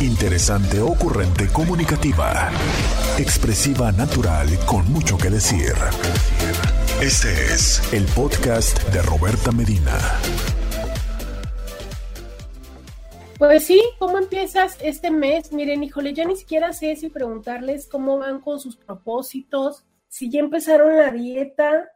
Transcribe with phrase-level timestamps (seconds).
[0.00, 2.50] Interesante, ocurrente, comunicativa.
[3.18, 5.72] Expresiva, natural, con mucho que decir.
[7.00, 9.96] Este es el podcast de Roberta Medina.
[13.38, 15.50] Pues sí, ¿cómo empiezas este mes?
[15.52, 20.40] Miren, híjole, ya ni siquiera sé si preguntarles cómo van con sus propósitos, si ya
[20.40, 21.90] empezaron la dieta.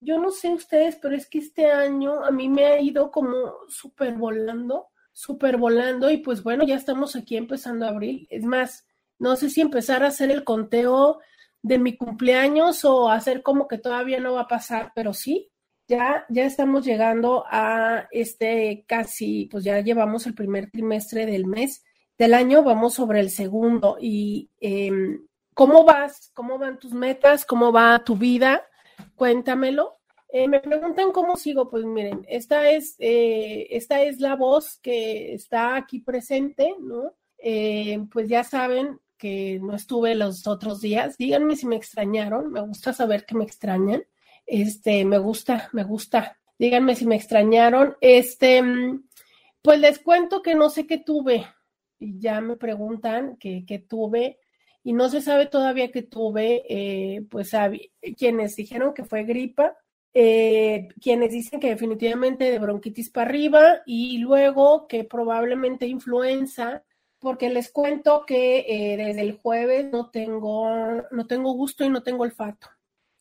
[0.00, 3.54] Yo no sé ustedes, pero es que este año a mí me ha ido como
[3.68, 8.26] súper volando súper volando y pues bueno, ya estamos aquí empezando abril.
[8.30, 8.86] Es más,
[9.18, 11.20] no sé si empezar a hacer el conteo
[11.62, 15.50] de mi cumpleaños o hacer como que todavía no va a pasar, pero sí,
[15.88, 21.84] ya, ya estamos llegando a este casi, pues ya llevamos el primer trimestre del mes
[22.18, 26.30] del año, vamos sobre el segundo y em, ¿cómo vas?
[26.34, 27.46] ¿Cómo van tus metas?
[27.46, 28.62] ¿Cómo va tu vida?
[29.14, 29.98] Cuéntamelo.
[30.36, 35.32] Eh, me preguntan cómo sigo, pues miren, esta es, eh, esta es la voz que
[35.32, 37.12] está aquí presente, ¿no?
[37.38, 41.16] Eh, pues ya saben que no estuve los otros días.
[41.18, 44.02] Díganme si me extrañaron, me gusta saber que me extrañan.
[44.44, 46.36] Este, me gusta, me gusta.
[46.58, 47.94] Díganme si me extrañaron.
[48.00, 48.60] Este,
[49.62, 51.46] pues les cuento que no sé qué tuve.
[52.00, 54.40] Y ya me preguntan qué, tuve
[54.82, 57.52] y no se sabe todavía qué tuve, pues
[58.18, 59.76] quienes dijeron que fue gripa,
[60.16, 66.84] eh, quienes dicen que definitivamente de bronquitis para arriba y luego que probablemente influenza,
[67.18, 70.70] porque les cuento que eh, desde el jueves no tengo,
[71.10, 72.68] no tengo gusto y no tengo olfato.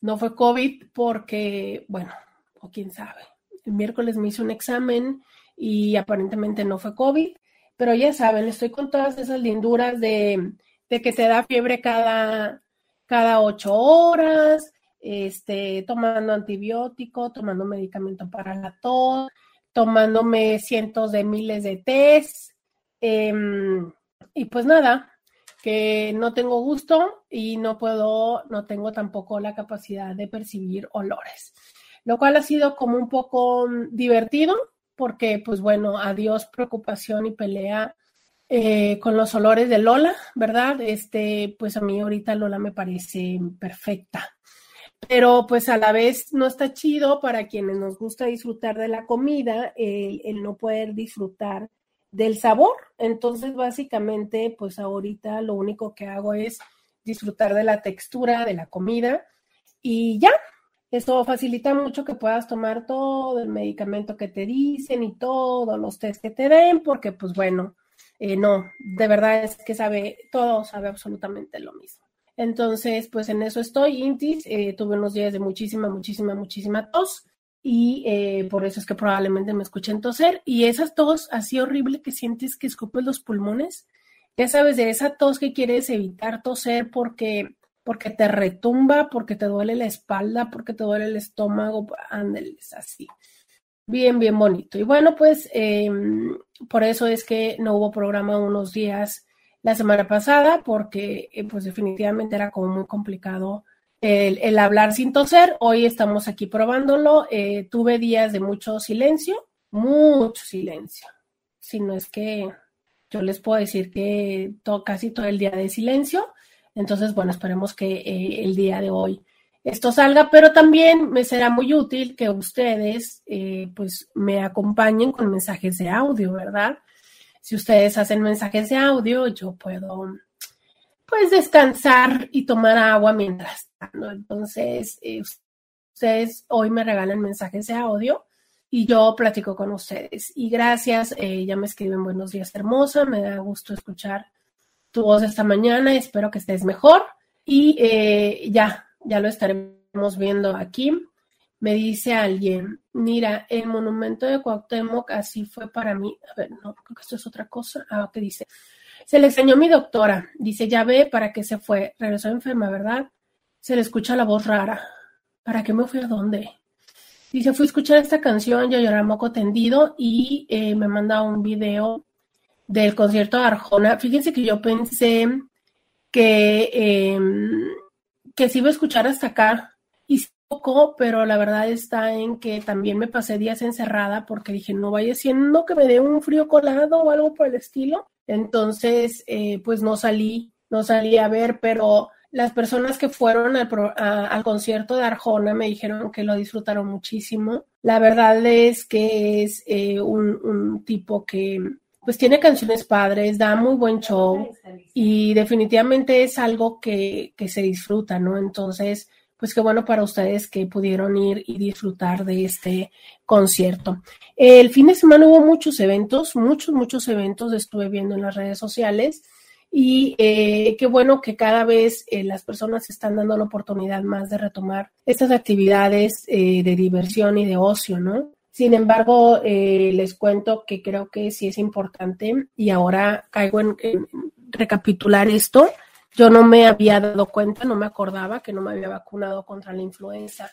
[0.02, 2.11] No fue COVID porque, bueno,
[2.59, 3.22] o quién sabe.
[3.66, 5.23] El miércoles me hice un examen
[5.57, 7.35] y aparentemente no fue COVID,
[7.75, 10.53] pero ya saben, estoy con todas esas linduras de,
[10.89, 12.61] que te da fiebre cada,
[13.05, 14.72] cada ocho horas,
[15.03, 19.27] este, tomando antibiótico, tomando medicamento para la tos,
[19.73, 22.51] tomándome cientos de miles de test.
[23.01, 23.91] Em,
[24.33, 25.11] y pues nada,
[25.61, 31.53] que no tengo gusto y no puedo, no tengo tampoco la capacidad de percibir olores,
[32.05, 34.55] lo cual ha sido como un poco divertido
[34.95, 37.95] porque pues bueno, adiós preocupación y pelea
[38.47, 40.79] eh, con los olores de Lola, ¿verdad?
[40.79, 44.32] Este, pues a mí ahorita Lola me parece perfecta
[45.08, 49.06] pero pues a la vez no está chido para quienes nos gusta disfrutar de la
[49.06, 51.69] comida, el, no poder disfrutar
[52.12, 52.75] del sabor.
[52.97, 56.59] Entonces, básicamente, pues ahorita lo único que hago es
[57.03, 59.25] disfrutar de la textura de la comida
[59.81, 60.31] y ya.
[60.91, 65.97] Eso facilita mucho que puedas tomar todo el medicamento que te dicen y todos los
[65.97, 67.75] test que te den, porque pues bueno,
[68.20, 72.03] eh, no, de verdad es que sabe, todo sabe absolutamente lo mismo.
[72.35, 74.44] Entonces, pues en eso estoy, Intis.
[74.45, 77.25] Eh, tuve unos días de muchísima, muchísima, muchísima tos
[77.61, 80.41] y eh, por eso es que probablemente me escuchen toser.
[80.45, 83.88] Y esa tos así horrible que sientes que escupes los pulmones,
[84.35, 89.45] ya sabes, de esa tos que quieres evitar toser porque, porque te retumba, porque te
[89.45, 93.07] duele la espalda, porque te duele el estómago, ándeles así.
[93.85, 94.77] Bien, bien bonito.
[94.77, 96.38] Y bueno, pues em,
[96.69, 99.25] por eso es que no hubo programa unos días
[99.63, 103.63] la semana pasada porque eh, pues definitivamente era como muy complicado
[104.01, 105.56] el, hablar sin toser.
[105.62, 107.25] Hoy estamos aquí probándolo.
[107.31, 111.07] Eh, tuve días de mucho silencio, mucho silencio.
[111.57, 112.52] Si no es que
[113.09, 116.34] yo les puedo decir que casi todo el día de silencio.
[116.75, 119.22] Entonces, bueno, esperemos que eh, el día de hoy
[119.63, 123.23] esto salga, pero también me será muy útil que ustedes
[123.73, 126.79] pues me acompañen con mensajes de audio, ¿verdad?
[127.43, 130.13] Si ustedes hacen mensajes de audio, yo puedo
[131.05, 134.11] pues descansar y tomar agua mientras tanto.
[134.11, 135.21] Entonces, eh,
[135.93, 138.23] ustedes hoy me regalan mensajes de audio
[138.69, 140.31] y yo platico con ustedes.
[140.37, 144.27] Y gracias, eh, ya me escriben buenos días hermosa, me da gusto escuchar
[144.91, 147.03] tu voz esta mañana, espero que estés mejor
[147.43, 150.93] y eh, ya, ya lo estaremos viendo aquí.
[151.63, 156.19] Me dice alguien, mira, el monumento de Cuauhtémoc así fue para mí.
[156.29, 157.88] A ver, no, creo que esto es otra cosa.
[157.90, 158.47] Ah, ¿qué dice?
[159.06, 160.29] Se le extrañó mi doctora.
[160.35, 161.96] Dice, ya ve para qué se fue.
[161.97, 163.09] Regresó enferma, ¿verdad?
[163.61, 164.85] Se le escucha la voz rara.
[165.41, 166.49] ¿Para qué me fui a dónde?
[167.32, 171.41] Dice, fui a escuchar esta canción, yo lloraba moco tendido y eh, me manda un
[171.41, 172.05] video
[172.67, 173.97] del concierto de Arjona.
[173.99, 175.29] Fíjense que yo pensé
[176.11, 177.70] que, em,
[178.35, 179.72] que se iba a escuchar hasta acá
[180.97, 185.16] pero la verdad está en que también me pasé días encerrada porque dije, no vaya
[185.16, 188.08] siendo que me dé un frío colado o algo por el estilo.
[188.28, 194.44] Entonces, eh, pues no salí, no salí a ver, pero las personas que fueron al,
[194.44, 197.66] concierto de Arjona me dijeron que lo disfrutaron muchísimo.
[197.82, 201.59] La verdad es que es eh, un, tipo que,
[202.02, 204.52] pues tiene canciones padres, da muy buen show
[204.94, 208.38] y definitivamente es algo que se disfruta, ¿no?
[208.38, 209.09] Entonces,
[209.43, 212.91] pues qué bueno para ustedes que pudieron ir y disfrutar de este
[213.25, 214.01] concierto.
[214.37, 218.57] El fin de semana hubo muchos eventos, muchos, muchos eventos estuve viendo en las redes
[218.57, 219.22] sociales
[219.69, 224.29] y eh, qué bueno que cada vez eh, las personas están dando la oportunidad más
[224.29, 228.31] de retomar estas actividades eh, de diversión y de ocio, ¿no?
[228.49, 233.75] Sin embargo, les cuento que creo que sí es importante y ahora caigo en
[234.51, 235.69] recapitular esto
[236.15, 239.73] yo no me había dado cuenta, no me acordaba que no me había vacunado contra
[239.73, 240.51] la influenza.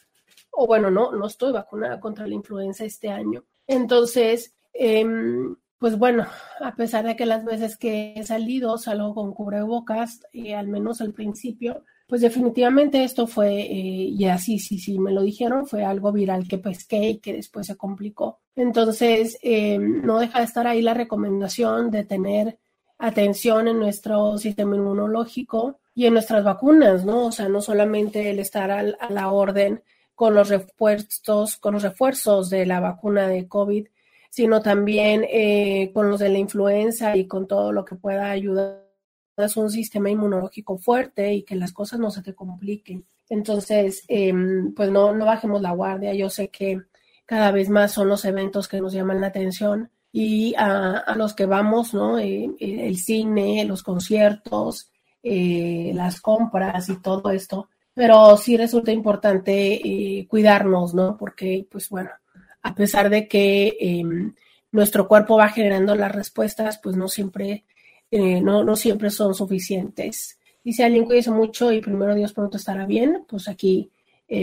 [0.53, 3.45] O bueno, no, no estoy vacunada contra la influenza este año.
[3.67, 6.27] Entonces, em, pues bueno,
[6.61, 11.01] a pesar de que las veces que he salido salgo con cubrebocas, eh, al menos
[11.01, 15.85] al principio, pues definitivamente esto fue, eh, y así, sí, sí, me lo dijeron, fue
[15.85, 18.41] algo viral que pesqué y que después se complicó.
[18.57, 22.59] Entonces, em, no deja de estar ahí la recomendación de tener
[23.01, 27.27] atención en nuestro sistema inmunológico y en nuestras vacunas, ¿no?
[27.27, 29.83] O sea, no solamente el estar a la orden
[30.15, 33.89] con los refuerzos, con los refuerzos de la vacuna de COVID,
[34.31, 38.87] sino también eh, con los de la influenza y con todo lo que pueda ayudar
[39.37, 43.07] a un sistema inmunológico fuerte y que las cosas no se te compliquen.
[43.31, 46.13] Entonces, em, pues no, no bajemos la guardia.
[46.15, 46.83] Yo sé que
[47.25, 51.47] cada vez más son los eventos que nos llaman la atención y a, los que
[51.47, 52.19] vamos, ¿no?
[52.19, 54.91] Eh, eh, el cine, los conciertos,
[55.23, 57.69] eh, las compras y todo esto.
[57.95, 61.17] Pero sí resulta importante cuidarnos, ¿no?
[61.17, 62.11] Porque, pues bueno,
[62.63, 64.35] a pesar de que em,
[64.73, 67.65] nuestro cuerpo va generando las respuestas, pues no siempre,
[68.11, 70.39] no, no siempre son suficientes.
[70.65, 73.91] Y si alguien cuídese mucho y primero Dios pronto estará bien, pues aquí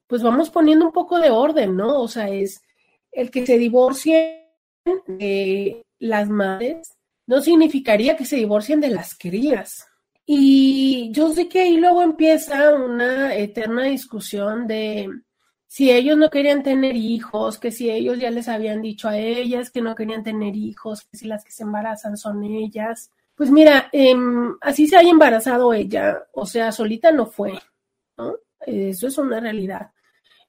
[0.08, 2.00] pues vamos poniendo un poco de orden, ¿no?
[2.00, 2.62] O sea, es
[3.12, 4.48] el que se divorcie
[5.98, 6.96] las madres,
[7.26, 9.86] no significaría que se divorcien de las crías.
[10.26, 15.08] Y yo sé que ahí luego empieza una eterna discusión de
[15.66, 19.70] si ellos no querían tener hijos, que si ellos ya les habían dicho a ellas
[19.70, 23.10] que no querían tener hijos, que si las que se embarazan son ellas.
[23.34, 27.52] Pues mira, em, así se haya embarazado ella, o sea, solita no fue,
[28.16, 28.36] ¿no?
[28.66, 29.90] Eso es una realidad.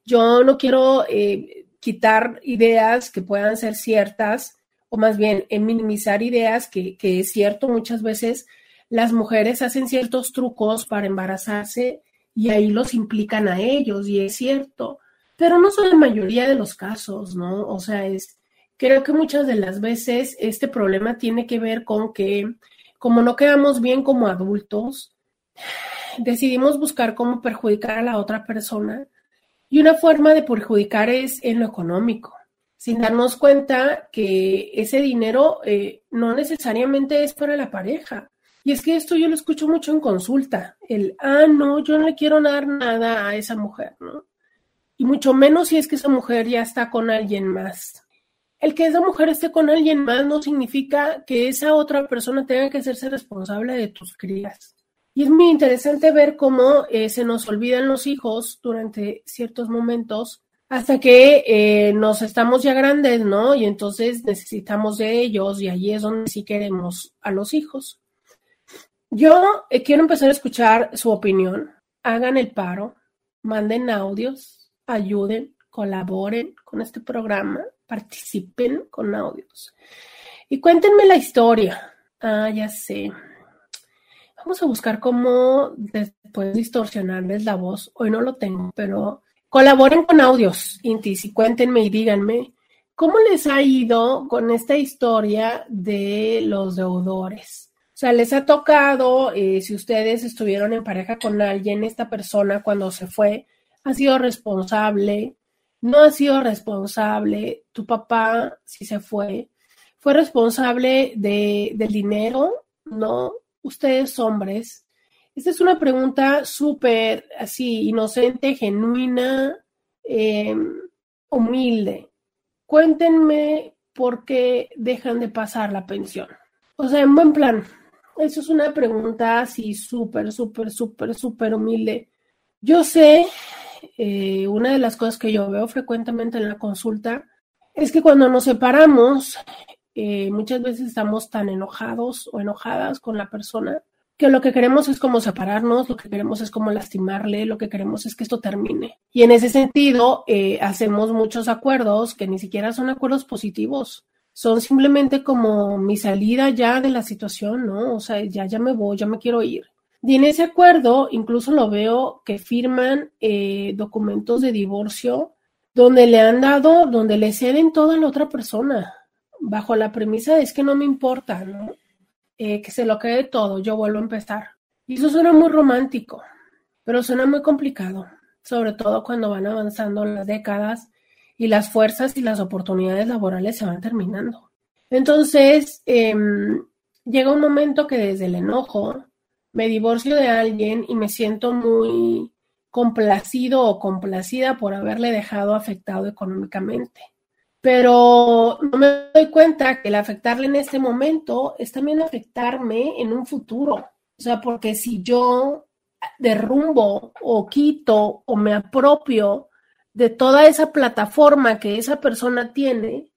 [0.10, 4.58] Yo no quiero eh, quitar ideas que puedan ser ciertas,
[4.90, 8.48] o más bien en minimizar ideas que, que es cierto, muchas veces
[8.90, 12.02] las mujeres hacen ciertos trucos para embarazarse
[12.34, 14.98] y ahí los implican a ellos, y es cierto,
[15.36, 17.68] pero no son la mayoría de los casos, ¿no?
[17.68, 18.40] O sea, es,
[18.78, 22.56] creo que muchas de las veces este problema tiene que ver con que
[22.98, 25.16] como no quedamos bien como adultos,
[26.18, 29.08] decidimos buscar cómo perjudicar a la otra persona
[29.70, 32.34] y una forma de perjudicar es en lo económico
[32.80, 38.32] sin darnos cuenta que ese dinero eh, no necesariamente es para la pareja.
[38.64, 42.06] Y es que esto yo lo escucho mucho en consulta, el, ah, no, yo no
[42.06, 44.28] le quiero dar nada a esa mujer, ¿no?
[44.96, 48.06] Y mucho menos si es que esa mujer ya está con alguien más.
[48.60, 52.70] El que esa mujer esté con alguien más no significa que esa otra persona tenga
[52.70, 54.76] que hacerse responsable de tus crías.
[55.20, 60.46] Y es muy interesante ver cómo eh, se nos olvidan los hijos durante ciertos momentos
[60.70, 63.54] hasta que eh, nos estamos ya grandes, ¿no?
[63.54, 68.00] Y entonces necesitamos de ellos y allí es donde sí queremos a los hijos.
[69.10, 71.70] Yo eh, quiero empezar a escuchar su opinión.
[72.02, 72.96] Hagan el paro,
[73.42, 79.76] manden audios, ayuden, colaboren con este programa, participen con audios.
[80.48, 81.94] Y cuéntenme la historia.
[82.22, 83.12] Ah, ya sé.
[84.40, 87.92] Vamos a buscar cómo después distorsionarles la voz.
[87.96, 92.54] Hoy no lo tengo, pero colaboren con audios, Intis, y cuéntenme y díganme
[92.96, 97.72] cómo les ha ido con esta historia de los deudores.
[97.76, 102.64] O sea, les ha tocado, eh, si ustedes estuvieron en pareja con alguien, esta persona
[102.64, 103.46] cuando se fue
[103.84, 105.36] ha sido responsable,
[105.82, 109.50] no ha sido responsable, tu papá, si se fue,
[109.98, 113.34] fue responsable de, del dinero, ¿no?
[113.62, 114.86] Ustedes hombres.
[115.36, 119.56] Esta es una pregunta súper así, inocente, genuina,
[120.04, 120.74] em,
[121.30, 122.10] humilde.
[122.66, 126.28] Cuéntenme por qué dejan de pasar la pensión.
[126.76, 127.64] O sea, en buen plan.
[128.18, 132.10] Eso es una pregunta así súper, súper, súper, súper humilde.
[132.62, 133.26] Yo sé,
[133.98, 137.26] eh, una de las cosas que yo veo frecuentemente en la consulta
[137.74, 139.38] es que cuando nos separamos,
[140.02, 143.84] eh, muchas veces estamos tan enojados o enojadas con la persona
[144.16, 147.68] que lo que queremos es como separarnos, lo que queremos es como lastimarle, lo que
[147.68, 148.98] queremos es que esto termine.
[149.12, 154.62] Y en ese sentido, eh, hacemos muchos acuerdos que ni siquiera son acuerdos positivos, son
[154.62, 157.96] simplemente como mi salida ya de la situación, ¿no?
[157.96, 159.66] O sea, ya, ya me voy, ya me quiero ir.
[160.02, 165.34] Y en ese acuerdo, incluso lo veo que firman eh, documentos de divorcio
[165.74, 168.94] donde le han dado, donde le ceden todo a la otra persona
[169.40, 171.72] bajo la premisa de es que no me importa, ¿no?
[172.38, 174.52] Eh, que se lo quede todo, yo vuelvo a empezar.
[174.88, 176.24] Y eso suena muy romántico,
[176.84, 178.08] pero suena muy complicado,
[178.44, 180.90] sobre todo cuando van avanzando las décadas
[181.38, 184.52] y las fuerzas y las oportunidades laborales se van terminando.
[184.90, 186.66] Entonces, em,
[187.06, 189.06] llega un momento que desde el enojo
[189.54, 192.32] me divorcio de alguien y me siento muy
[192.70, 197.02] complacido o complacida por haberle dejado afectado económicamente
[197.62, 203.12] pero no me doy cuenta que el afectarle en este momento es también afectarme en
[203.12, 203.76] un futuro.
[203.76, 205.68] O sea, porque si yo
[206.18, 209.50] derrumbo o quito o me apropio
[209.94, 213.12] de toda esa plataforma que esa persona tiene,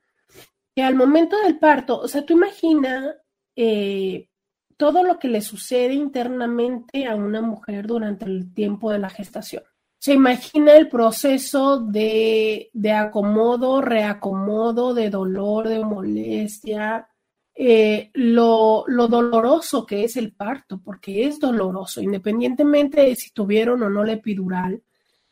[0.75, 3.15] que al momento del parto, o sea, tú imagina
[3.55, 4.29] eh,
[4.75, 9.63] todo lo que le sucede internamente a una mujer durante el tiempo de la gestación.
[10.03, 17.07] Se imagina el proceso de, acomodo, reacomodo, de dolor, de molestia,
[17.55, 23.81] eh, lo, lo, doloroso que es el parto, porque es doloroso, independientemente de si tuvieron
[23.81, 24.83] o no la epidural.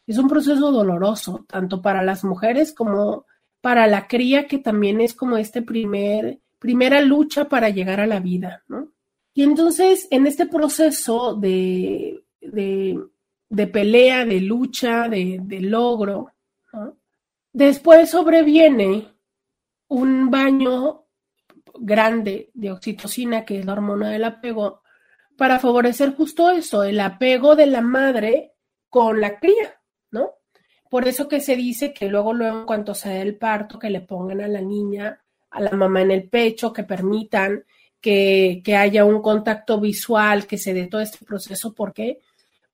[0.08, 3.26] Es un proceso doloroso, tanto para las mujeres como
[3.60, 8.22] para la cría, que también es como este primer, primera lucha para llegar a la
[8.22, 8.88] vida, ¿no?
[9.34, 12.98] Y entonces, en este proceso de, de,
[13.68, 16.32] pelea, de lucha, de, logro,
[17.52, 19.08] después sobreviene
[19.88, 21.06] un baño
[21.80, 24.82] grande de oxitocina, que es la hormona del apego,
[25.38, 28.54] para favorecer justo eso, el apego de la madre
[28.90, 29.80] con la cría,
[30.12, 30.32] ¿no?
[30.90, 33.90] Por eso que se dice que luego, luego, en cuanto se dé el parto, que
[33.90, 37.64] le pongan a la niña, a la mamá en el pecho, que permitan
[38.02, 41.74] que, haya un contacto visual, que se dé todo este proceso.
[41.74, 42.20] ¿Por qué?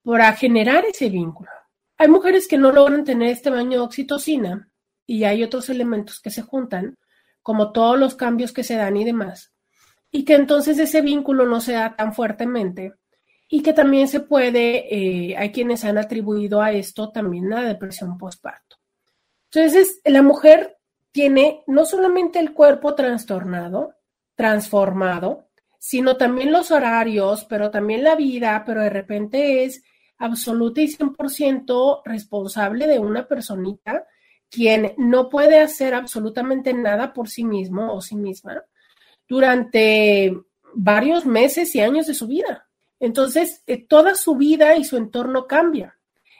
[0.07, 1.49] Para generar ese vínculo.
[1.97, 4.71] Hay mujeres que no logran tener este baño de oxitocina
[5.05, 6.97] y hay otros elementos que se juntan,
[7.41, 9.51] como todos los cambios que se dan y demás,
[10.09, 12.93] y que entonces ese vínculo no se da tan fuertemente
[13.49, 18.17] y que también se puede, eh, hay quienes han atribuido a esto también la depresión
[18.17, 18.77] postparto.
[19.51, 20.77] Entonces, la mujer
[21.11, 23.93] tiene no solamente el cuerpo trastornado,
[24.35, 29.83] transformado, sino también los horarios, pero también la vida, pero de repente es
[30.17, 34.05] absoluta y 100% responsable de una personita
[34.49, 38.63] quien no puede hacer absolutamente nada por sí mismo o sí misma
[39.27, 40.33] durante
[40.73, 42.67] varios meses y años de su vida.
[42.99, 45.97] Entonces, eh, toda su vida y su entorno cambia.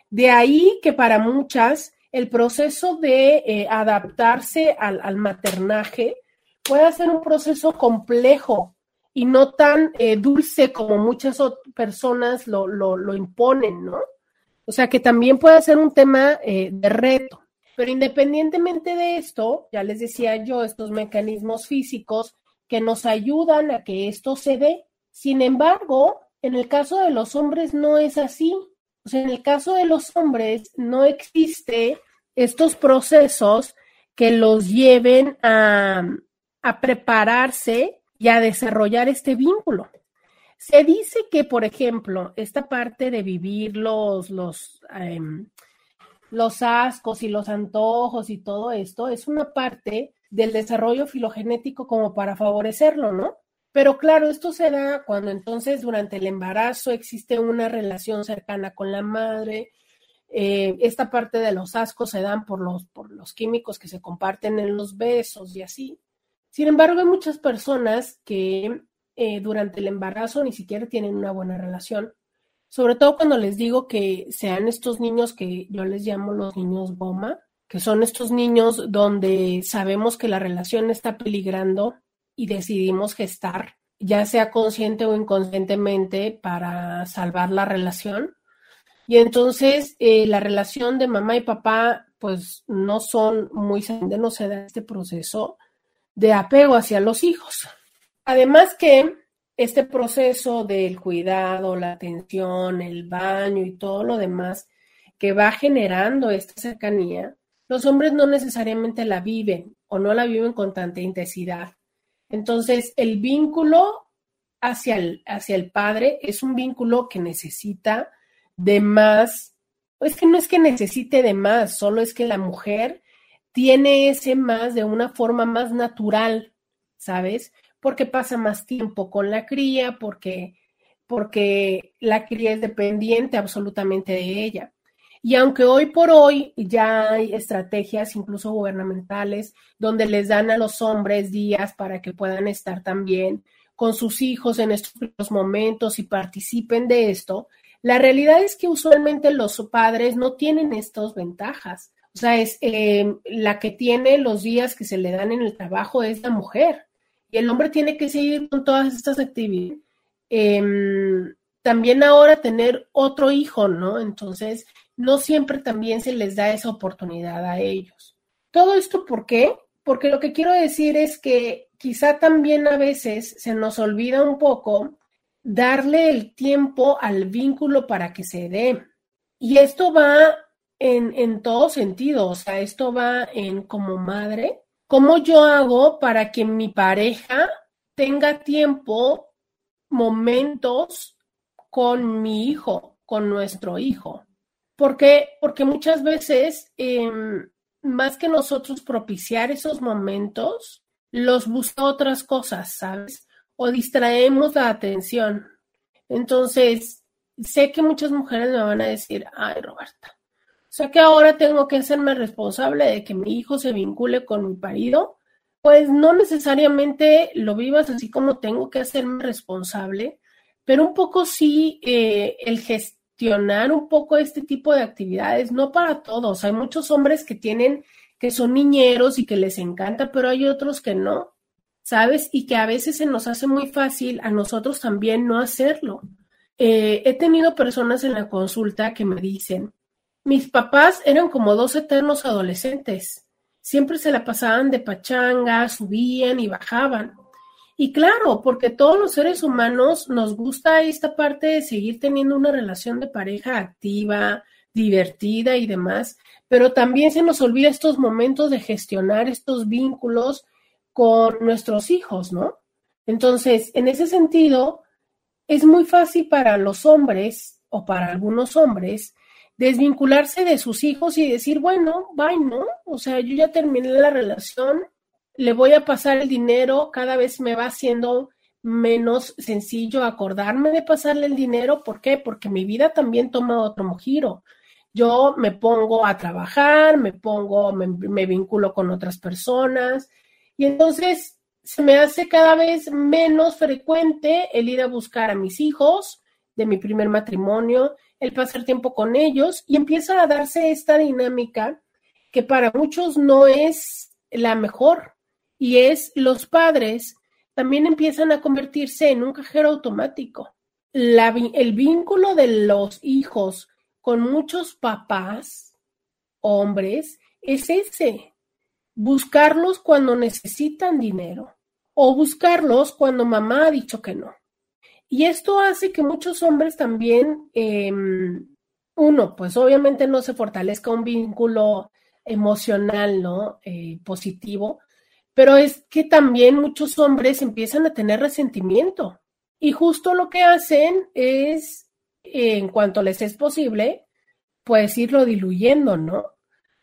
[0.10, 6.16] De ahí que para muchas el proceso de eh, adaptarse al, al maternaje
[6.64, 8.77] puede ser un proceso complejo
[9.18, 11.42] y no tan eh, dulce como muchas
[11.74, 13.98] personas lo, lo, imponen, ¿no?
[14.64, 17.42] O sea, que también puede ser un tema eh, de reto.
[17.76, 22.36] Pero independientemente de esto, ya les decía yo, estos mecanismos físicos
[22.68, 24.86] que nos ayudan a que esto se dé.
[25.10, 28.54] Sin embargo, en el caso de los hombres no es así.
[29.04, 32.00] O sea, en el caso de los hombres no existe
[32.36, 33.74] estos procesos
[34.14, 36.04] que los lleven a,
[36.62, 39.90] a prepararse y a desarrollar este vínculo.
[40.58, 45.50] Se dice que, por ejemplo, esta parte de vivir los, los, em,
[46.32, 52.14] los ascos y los antojos y todo esto es una parte del desarrollo filogenético como
[52.14, 53.38] para favorecerlo, ¿no?
[53.72, 58.92] Pero claro, esto se da cuando entonces durante el embarazo existe una relación cercana con
[58.92, 59.72] la madre.
[60.30, 64.02] Eh, esta parte de los ascos se dan por los, por los químicos que se
[64.02, 66.00] comparten en los besos y así.
[66.58, 68.82] Sin embargo, hay muchas personas que
[69.16, 72.16] eh, durante el embarazo ni siquiera tienen una buena relación.
[72.68, 76.98] Sobre todo cuando les digo que sean estos niños que yo les llamo los niños
[76.98, 81.94] goma, que son estos niños donde sabemos que la relación está peligrando
[82.36, 88.34] y decidimos gestar, ya sea consciente o inconscientemente, para salvar la relación.
[89.06, 93.86] Y entonces eh, la relación de mamá y papá, pues no son muy
[94.18, 95.60] no se da este proceso
[96.18, 97.70] de apego hacia los hijos.
[98.26, 99.14] Además que
[99.56, 104.68] este proceso del cuidado, la atención, el baño y todo lo demás
[105.20, 107.36] que va generando esta cercanía,
[107.68, 111.74] los hombres no necesariamente la viven o no la viven con tanta intensidad.
[112.30, 114.08] Entonces, el vínculo
[114.60, 118.10] hacia el, hacia el padre es un vínculo que necesita
[118.56, 119.56] de más,
[120.00, 123.04] es que no es que necesite de más, solo es que la mujer
[123.58, 126.54] tiene ese más de una forma más natural,
[126.96, 127.52] ¿sabes?
[127.80, 130.56] porque pasa más tiempo con la cría, porque,
[131.06, 134.74] porque la cría es dependiente absolutamente de ella.
[135.22, 140.82] Y aunque hoy por hoy ya hay estrategias, incluso gubernamentales, donde les dan a los
[140.82, 143.44] hombres días para que puedan estar también
[143.76, 147.48] con sus hijos en estos momentos y participen de esto,
[147.82, 151.94] la realidad es que usualmente los padres no tienen estas ventajas.
[152.18, 155.56] O sea, es eh, la que tiene los días que se le dan en el
[155.56, 156.88] trabajo es la mujer.
[157.30, 159.78] Y el hombre tiene que seguir con todas estas actividades.
[160.28, 164.00] Em, también ahora tener otro hijo, ¿no?
[164.00, 168.18] Entonces, no siempre también se les da esa oportunidad a ellos.
[168.50, 169.54] Todo esto, ¿por qué?
[169.84, 174.40] Porque lo que quiero decir es que quizá también a veces se nos olvida un
[174.40, 174.98] poco
[175.44, 178.88] darle el tiempo al vínculo para que se dé.
[179.38, 180.36] Y esto va
[180.80, 186.32] en, en todo sentido, o sea, esto va en como madre, ¿cómo yo hago para
[186.32, 187.50] que mi pareja
[187.96, 189.34] tenga tiempo,
[189.90, 191.18] momentos
[191.70, 194.26] con mi hijo, con nuestro hijo?
[194.76, 195.30] ¿Por qué?
[195.42, 197.50] Porque muchas veces, em,
[197.82, 203.28] más que nosotros propiciar esos momentos, los busca otras cosas, ¿sabes?
[203.56, 205.48] O distraemos la atención.
[206.10, 207.04] Entonces,
[207.42, 210.17] sé que muchas mujeres me van a decir, ay, Roberta,
[210.78, 214.56] sea que ahora tengo que hacerme responsable de que mi hijo se vincule con mi
[214.58, 215.18] marido,
[215.60, 220.20] pues no necesariamente lo vivas así como tengo que hacerme responsable,
[220.66, 226.04] pero un poco sí eh, el gestionar un poco este tipo de actividades, no para
[226.04, 226.44] todos.
[226.44, 227.84] Hay muchos hombres que tienen,
[228.20, 231.34] que son niñeros y que les encanta, pero hay otros que no,
[231.82, 232.30] ¿sabes?
[232.32, 236.02] Y que a veces se nos hace muy fácil a nosotros también no hacerlo.
[236.60, 239.74] Eh, he tenido personas en la consulta que me dicen,
[240.28, 243.26] mis papás eran como dos eternos adolescentes.
[243.62, 247.16] Siempre se la pasaban de pachanga, subían y bajaban.
[247.78, 252.52] Y claro, porque todos los seres humanos nos gusta esta parte de seguir teniendo una
[252.52, 256.18] relación de pareja activa, divertida y demás,
[256.50, 260.44] pero también se nos olvida estos momentos de gestionar estos vínculos
[260.92, 262.58] con nuestros hijos, ¿no?
[263.06, 264.84] Entonces, en ese sentido,
[265.48, 269.14] es muy fácil para los hombres o para algunos hombres
[269.58, 272.66] desvincularse de sus hijos y decir, bueno, bye, ¿no?
[272.86, 274.84] O sea, yo ya terminé la relación,
[275.36, 278.30] le voy a pasar el dinero, cada vez me va haciendo
[278.62, 281.84] menos sencillo acordarme de pasarle el dinero.
[281.84, 282.18] ¿Por qué?
[282.18, 284.44] Porque mi vida también toma otro giro.
[284.94, 290.10] Yo me pongo a trabajar, me pongo, me, me vinculo con otras personas
[290.58, 295.60] y entonces se me hace cada vez menos frecuente el ir a buscar a mis
[295.60, 296.24] hijos
[296.56, 301.82] de mi primer matrimonio, el pasar tiempo con ellos y empieza a darse esta dinámica
[302.32, 305.16] que para muchos no es la mejor
[305.58, 307.16] y es los padres
[307.54, 310.54] también empiezan a convertirse en un cajero automático.
[310.94, 313.68] el vínculo de los hijos
[314.00, 315.74] con muchos papás,
[316.42, 318.34] hombres, es ese,
[318.94, 321.56] buscarlos cuando necesitan dinero
[321.94, 324.37] o buscarlos cuando mamá ha dicho que no.
[325.10, 328.48] Y esto hace que muchos hombres también, em,
[328.96, 331.92] uno, pues obviamente no se fortalezca un vínculo
[332.26, 333.60] emocional, ¿no?
[333.64, 334.80] Eh, positivo,
[335.34, 339.20] pero es que también muchos hombres empiezan a tener resentimiento
[339.60, 341.90] y justo lo que hacen es,
[342.24, 344.08] en cuanto les es posible,
[344.64, 346.26] pues irlo diluyendo, ¿no?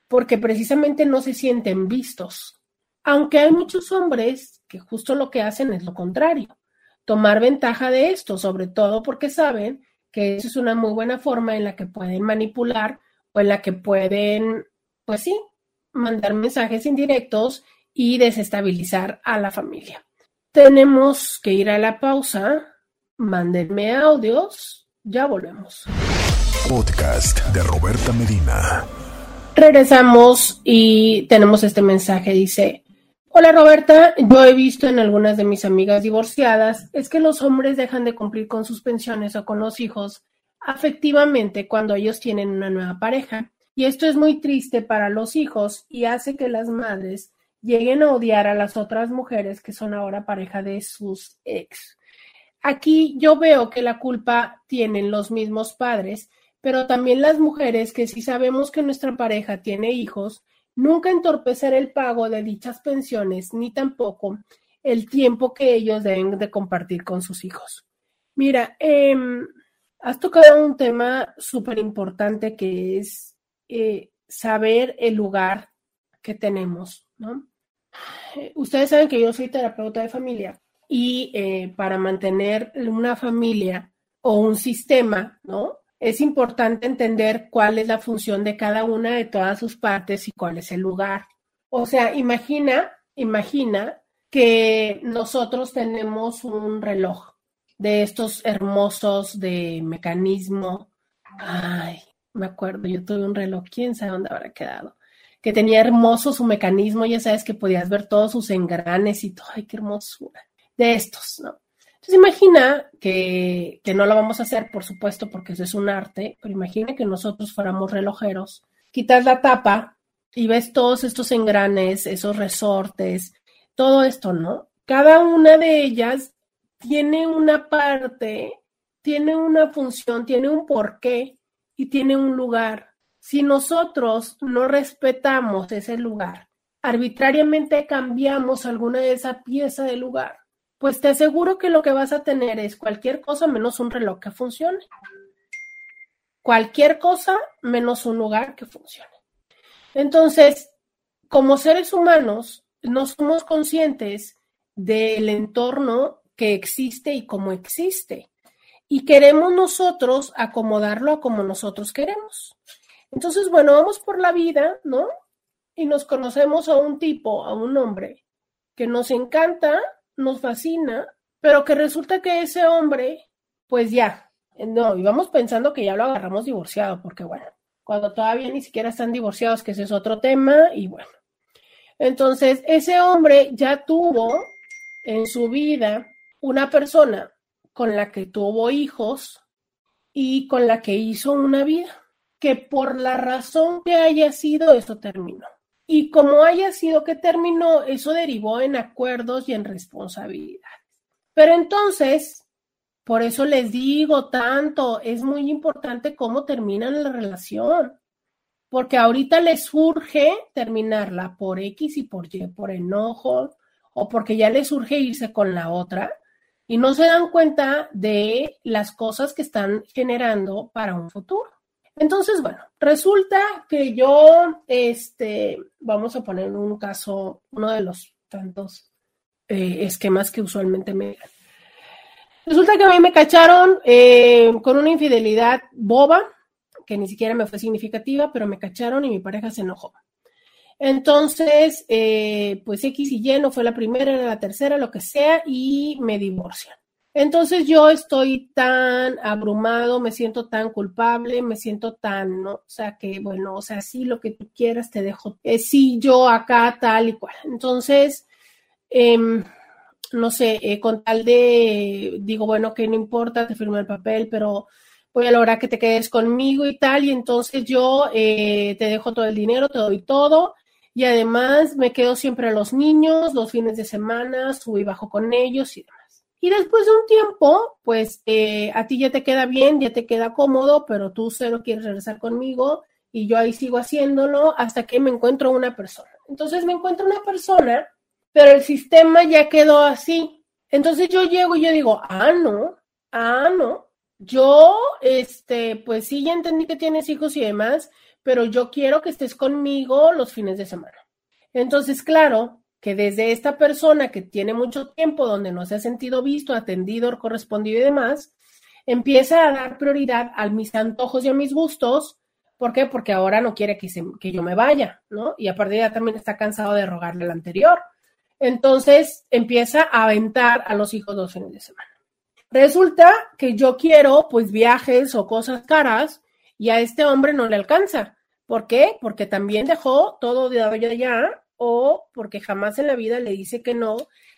[0.08, 2.60] Porque precisamente no se sienten vistos.
[3.04, 6.56] Aunque hay muchos hombres que justo lo que hacen es lo contrario
[7.04, 11.56] tomar ventaja de esto, sobre todo porque saben que eso es una muy buena forma
[11.56, 13.00] en la que pueden manipular
[13.32, 14.64] o en la que pueden,
[15.04, 15.38] pues sí,
[15.92, 20.04] mandar mensajes indirectos y desestabilizar a la familia.
[20.52, 22.64] Tenemos que ir a la pausa.
[23.16, 24.88] Mándenme audios.
[25.02, 25.84] Ya volvemos.
[26.68, 28.84] Podcast de Roberta Medina.
[29.56, 32.32] Regresamos y tenemos este mensaje.
[32.32, 32.83] Dice,
[33.36, 37.76] Hola Roberta, yo he visto en algunas de mis amigas divorciadas es que los hombres
[37.76, 40.24] dejan de cumplir con sus pensiones o con los hijos
[40.60, 43.50] afectivamente cuando ellos tienen una nueva pareja.
[43.74, 48.12] Y esto es muy triste para los hijos y hace que las madres lleguen a
[48.12, 51.98] odiar a las otras mujeres que son ahora pareja de sus ex.
[52.62, 56.30] Aquí yo veo que la culpa tienen los mismos padres,
[56.60, 60.44] pero también las mujeres que si sabemos que nuestra pareja tiene hijos,
[60.76, 64.38] Nunca entorpecer el pago de dichas pensiones, ni tampoco
[64.82, 67.86] el tiempo que ellos deben de compartir con sus hijos.
[68.34, 69.46] Mira, em,
[70.00, 73.36] has tocado un tema súper importante que es
[73.68, 75.70] eh, saber el lugar
[76.20, 77.48] que tenemos, ¿no?
[78.54, 84.40] ustedes saben que yo soy terapeuta de familia y eh, para mantener una familia o
[84.40, 85.78] un sistema, ¿no?
[86.04, 90.32] Es importante entender cuál es la función de cada una de todas sus partes y
[90.32, 91.26] cuál es el lugar.
[91.70, 97.36] O sea, imagina, imagina que nosotros tenemos un reloj
[97.78, 100.90] de estos hermosos de mecanismo.
[101.38, 102.02] Ay,
[102.34, 104.98] me acuerdo, yo tuve un reloj, quién sabe dónde habrá quedado,
[105.40, 109.46] que tenía hermoso su mecanismo, ya sabes que podías ver todos sus engranes y todo,
[109.54, 110.42] ay, qué hermosura,
[110.76, 111.63] de estos, ¿no?
[112.06, 115.88] Entonces imagina que, que no lo vamos a hacer, por supuesto, porque eso es un
[115.88, 119.96] arte, pero imagina que nosotros fuéramos relojeros, quitas la tapa
[120.34, 123.32] y ves todos estos engranes, esos resortes,
[123.74, 124.68] todo esto, ¿no?
[124.84, 126.34] Cada una de ellas
[126.76, 128.60] tiene una parte,
[129.00, 131.38] tiene una función, tiene un porqué
[131.74, 132.90] y tiene un lugar.
[133.18, 136.50] Si nosotros no respetamos ese lugar,
[136.82, 140.43] arbitrariamente cambiamos alguna de esa pieza de lugar,
[140.84, 144.20] pues te aseguro que lo que vas a tener es cualquier cosa menos un reloj
[144.20, 144.86] que funcione.
[146.42, 149.08] Cualquier cosa menos un lugar que funcione.
[149.94, 150.74] Entonces,
[151.30, 154.38] como seres humanos, no somos conscientes
[154.74, 158.30] del entorno que existe y cómo existe
[158.86, 162.58] y queremos nosotros acomodarlo a como nosotros queremos.
[163.10, 165.08] Entonces, bueno, vamos por la vida, ¿no?
[165.74, 168.26] Y nos conocemos a un tipo, a un hombre,
[168.76, 169.80] que nos encanta,
[170.16, 171.06] nos fascina,
[171.40, 173.26] pero que resulta que ese hombre,
[173.66, 177.46] pues ya, no, y vamos pensando que ya lo agarramos divorciado, porque bueno,
[177.82, 181.08] cuando todavía ni siquiera están divorciados, que ese es otro tema, y bueno.
[181.98, 184.34] Entonces, ese hombre ya tuvo
[185.04, 186.06] en su vida
[186.40, 187.32] una persona
[187.72, 189.40] con la que tuvo hijos
[190.12, 192.02] y con la que hizo una vida,
[192.38, 195.46] que por la razón que haya sido, eso terminó.
[195.86, 200.62] Y como haya sido que terminó, eso derivó en acuerdos y en responsabilidades.
[201.34, 202.44] Pero entonces,
[203.04, 207.98] por eso les digo tanto, es muy importante cómo terminan la relación,
[208.70, 213.56] porque ahorita les surge terminarla por X y por Y, por enojo,
[213.92, 216.12] o porque ya les surge irse con la otra,
[216.66, 221.50] y no se dan cuenta de las cosas que están generando para un futuro.
[221.96, 228.90] Entonces, bueno, resulta que yo, este, vamos a poner un caso, uno de los tantos
[229.48, 231.16] eh, esquemas que usualmente me
[232.46, 236.22] Resulta que a mí me cacharon eh, con una infidelidad boba,
[236.86, 239.94] que ni siquiera me fue significativa, pero me cacharon y mi pareja se enojó.
[240.78, 245.00] Entonces, eh, pues X y Y no fue la primera, era la tercera, lo que
[245.00, 246.76] sea, y me divorcian.
[247.14, 252.52] Entonces yo estoy tan abrumado, me siento tan culpable, me siento tan, ¿no?
[252.54, 255.98] O sea, que bueno, o sea, sí, lo que tú quieras te dejo, eh, sí,
[256.00, 257.34] yo acá, tal y cual.
[257.44, 258.26] Entonces,
[258.90, 259.44] em,
[260.12, 264.28] no sé, eh, con tal de, digo, bueno, que no importa, te firmo el papel,
[264.30, 264.68] pero
[265.12, 269.24] voy a lograr que te quedes conmigo y tal, y entonces yo te dejo todo
[269.26, 270.54] el dinero, te doy todo,
[270.94, 275.08] y además me quedo siempre a los niños, los fines de semana, subo y bajo
[275.08, 276.03] con ellos y demás.
[276.44, 280.04] Y después de un tiempo, pues eh, a ti ya te queda bien, ya te
[280.04, 285.00] queda cómodo, pero tú cero quieres regresar conmigo y yo ahí sigo haciéndolo hasta que
[285.00, 286.10] me encuentro una persona.
[286.28, 287.88] Entonces me encuentro una persona,
[288.30, 290.44] pero el sistema ya quedó así.
[290.68, 292.76] Entonces yo llego y yo digo, ah, no,
[293.10, 293.88] ah, no.
[294.18, 297.88] Yo, este, pues sí, ya entendí que tienes hijos y demás,
[298.22, 300.98] pero yo quiero que estés conmigo los fines de semana.
[301.54, 306.22] Entonces, claro, que desde esta persona que tiene mucho tiempo donde no se ha sentido
[306.22, 308.34] visto, atendido, correspondido y demás,
[308.84, 312.18] empieza a dar prioridad a mis antojos y a mis gustos.
[312.58, 312.84] ¿Por qué?
[312.84, 313.88] Porque ahora no quiere que,
[314.20, 315.34] que yo me vaya, ¿no?
[315.38, 317.78] Y aparte ya también está cansado de rogarle al anterior.
[318.38, 321.88] Entonces empieza a aventar a los hijos los fines de semana.
[322.50, 326.20] Resulta que yo quiero pues viajes o cosas caras
[326.58, 328.18] y a este hombre no le alcanza.
[328.44, 328.98] ¿Por qué?
[329.00, 333.74] Porque también dejó todo de allá o porque jamás en la vida le dice que
[333.74, 333.96] no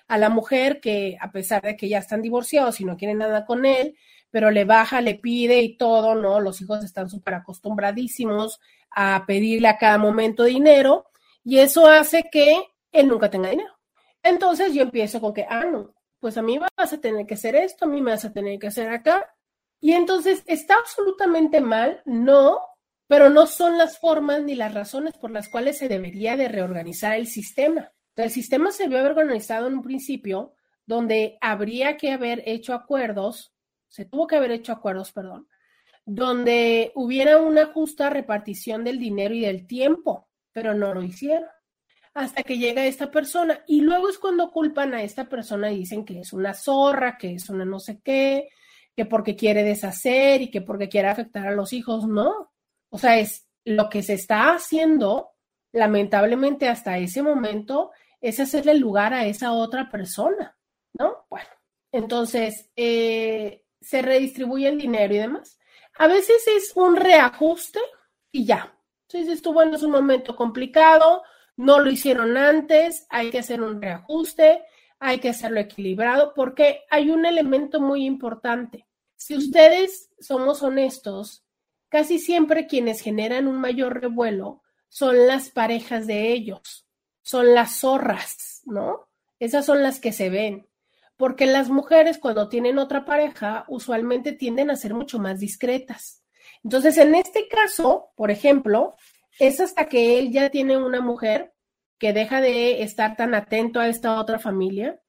[0.09, 3.45] a la mujer que a pesar de que ya están divorciados y no quieren nada
[3.45, 3.97] con él,
[4.31, 6.41] pero le baja, le pide y todo, ¿no?
[6.41, 8.61] Los hijos están súper acostumbradísimos
[8.91, 11.07] a pedirle a cada momento dinero
[11.43, 12.62] y eso hace que
[12.93, 13.77] él nunca tenga dinero.
[14.23, 17.57] Entonces yo empiezo con que, ah, no, pues a mí vas a tener que hacer
[17.57, 19.25] esto, a mí me vas a tener que hacer acá,
[19.81, 22.03] y entonces, ¿está absolutamente mal?
[22.05, 22.59] No,
[23.07, 27.14] pero no son las formas ni las razones por las cuales se debería de reorganizar
[27.14, 27.92] el sistema.
[28.16, 30.54] El sistema se vio organizado en un principio
[30.86, 33.52] donde habría que haber hecho acuerdos,
[33.88, 35.48] se tuvo que haber hecho acuerdos, perdón,
[36.04, 41.48] donde hubiera una justa repartición del dinero y del tiempo, pero no lo hicieron.
[42.14, 43.62] hasta que llega esta persona.
[43.66, 47.34] Y luego es cuando culpan a esta persona y dicen que es una zorra, que
[47.34, 48.48] es una no sé qué,
[48.96, 52.09] que porque quiere deshacer y que porque quiere afectar a los hijos.
[52.09, 52.52] No.
[52.97, 55.32] O sea, es lo que se está haciendo,
[55.70, 57.90] lamentablemente hasta ese momento,
[58.22, 60.57] es hacerle lugar a esa otra persona,
[60.99, 61.26] ¿no?
[61.28, 61.51] Bueno,
[61.92, 65.59] entonces eh, se redistribuye el dinero y demás.
[65.99, 67.80] A veces es un reajuste
[68.32, 68.74] y ya.
[69.03, 71.22] Entonces estuvo en un momento complicado,
[71.57, 74.64] no lo hicieron antes, hay que hacer un reajuste,
[75.01, 78.86] hay que hacerlo equilibrado, porque hay un elemento muy importante.
[79.16, 81.45] Si ustedes somos honestos,
[81.89, 86.87] casi siempre quienes generan un mayor revuelo son las parejas de ellos,
[87.22, 89.09] son las zorras, ¿no?
[89.39, 90.68] Esas son las que se ven.
[91.16, 96.22] Porque las mujeres cuando tienen otra pareja usualmente tienden a ser mucho más discretas.
[96.62, 98.97] Entonces, en este caso, por ejemplo,
[99.39, 101.55] es hasta que él ya tiene una mujer
[101.99, 105.01] que deja de estar tan atento a esta otra familia,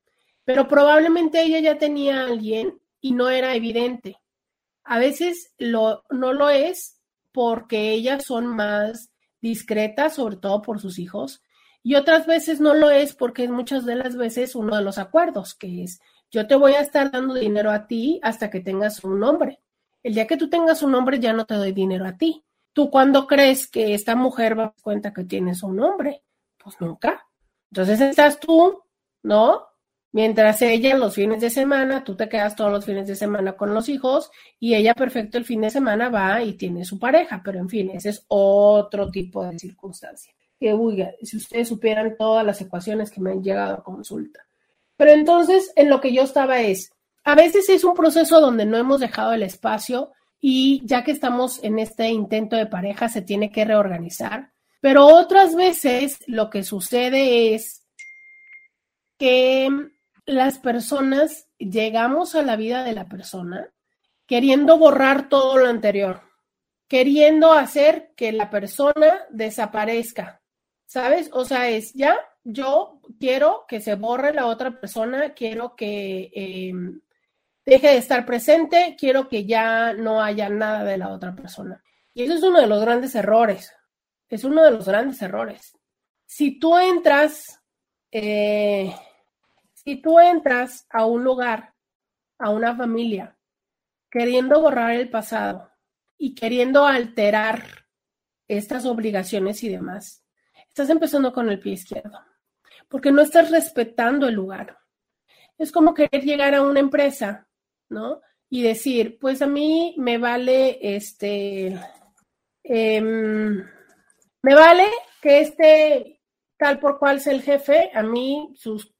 [0.45, 4.17] pero probablemente ella ya tenía a alguien y no era evidente.
[4.87, 6.99] A veces no lo es
[7.31, 9.11] porque ellas son más
[9.41, 11.43] discretas, sobre todo por sus hijos,
[11.83, 14.97] y otras veces no lo es porque es muchas de las veces uno de los
[14.97, 19.03] acuerdos, que es yo te voy a estar dando dinero a ti hasta que tengas
[19.03, 19.61] un nombre.
[20.03, 22.43] El día que tú tengas un nombre ya no te doy dinero a ti.
[22.73, 26.23] ¿Tú cuándo crees que esta mujer va a dar cuenta que tienes un hombre?
[26.57, 27.25] Pues nunca.
[27.71, 28.83] Entonces estás tú,
[29.23, 29.67] ¿no?
[30.17, 33.75] Mientras ella los fines de semana, tú te quedas todos los fines de semana con
[33.75, 37.59] los hijos y ella perfecto el fin de semana va y tiene su pareja, pero
[37.59, 40.33] en fin, ese es otro tipo de circunstancia.
[40.59, 44.39] Que, uy, si ustedes supieran todas las ecuaciones que me han llegado a consulta.
[44.95, 46.91] Pero entonces, en lo que yo estaba es,
[47.23, 51.63] a veces es un proceso donde no hemos dejado el espacio y ya que estamos
[51.63, 54.49] en este intento de pareja se tiene que reorganizar.
[54.81, 57.83] Pero otras veces lo que sucede es
[59.19, 59.69] que
[60.27, 63.73] las personas llegamos a la vida de la persona
[64.27, 66.21] queriendo borrar todo lo anterior,
[66.87, 70.41] queriendo hacer que la persona desaparezca,
[70.85, 71.29] ¿sabes?
[71.31, 76.73] O sea, es ya, yo quiero que se borre la otra persona, quiero que eh,
[77.65, 81.81] deje de estar presente, quiero que ya no haya nada de la otra persona.
[82.13, 83.73] Y eso es uno de los grandes errores,
[84.27, 85.77] es uno de los grandes errores.
[86.25, 87.61] Si tú entras,
[88.11, 88.93] eh,
[89.87, 91.73] si tú entras a un lugar,
[92.39, 93.37] a una familia,
[94.11, 95.71] queriendo borrar el pasado
[96.17, 97.63] y queriendo alterar
[98.49, 100.25] estas obligaciones y demás,
[100.67, 102.19] estás empezando con el pie izquierdo,
[102.89, 104.77] porque no estás respetando el lugar.
[105.57, 107.47] Es como querer llegar a una empresa
[107.87, 108.19] ¿no?
[108.49, 111.79] Y decir, pues a mí me vale este,
[112.61, 113.65] em,
[114.41, 114.89] me vale
[115.21, 116.21] que este
[116.57, 118.96] tal por cual sea el jefe, a mí sus,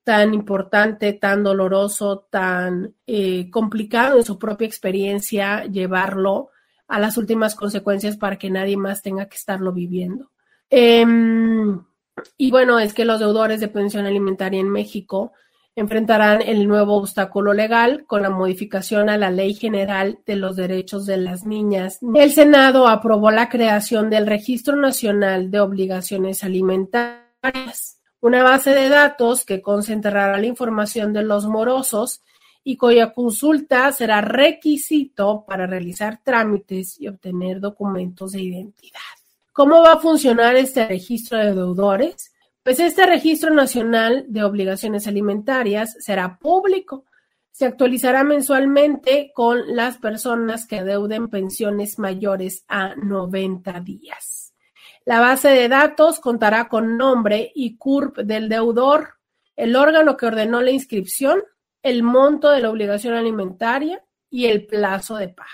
[0.05, 6.51] tan importante, tan doloroso, tan eh, complicado en su propia experiencia, llevarlo
[6.87, 10.29] a las últimas consecuencias para que nadie más tenga que estarlo viviendo.
[10.69, 11.81] Em,
[12.37, 15.33] y bueno, es que los deudores de pensión alimentaria en México
[15.75, 21.07] enfrentarán el nuevo obstáculo legal con la modificación a la Ley General de los Derechos
[21.07, 21.97] de las Niñas.
[22.13, 27.94] El Senado aprobó la creación del Registro Nacional de Obligaciones Alimentarias,
[28.25, 32.23] una base de datos que concentrará la información de los morosos
[32.63, 38.99] y cuya consulta será requisito para realizar trámites y obtener documentos de identidad.
[39.53, 42.33] ¿Cómo va a funcionar este registro de deudores?
[42.63, 47.05] Pues este registro nacional de obligaciones alimentarias será público.
[47.51, 54.44] Se actualizará mensualmente con las personas que deuden pensiones mayores a 90 días.
[55.05, 59.19] La base de datos contará con nombre y CURP del deudor,
[59.55, 61.43] el órgano que ordenó la inscripción,
[61.83, 65.49] el monto de la obligación alimentaria y el plazo de pago.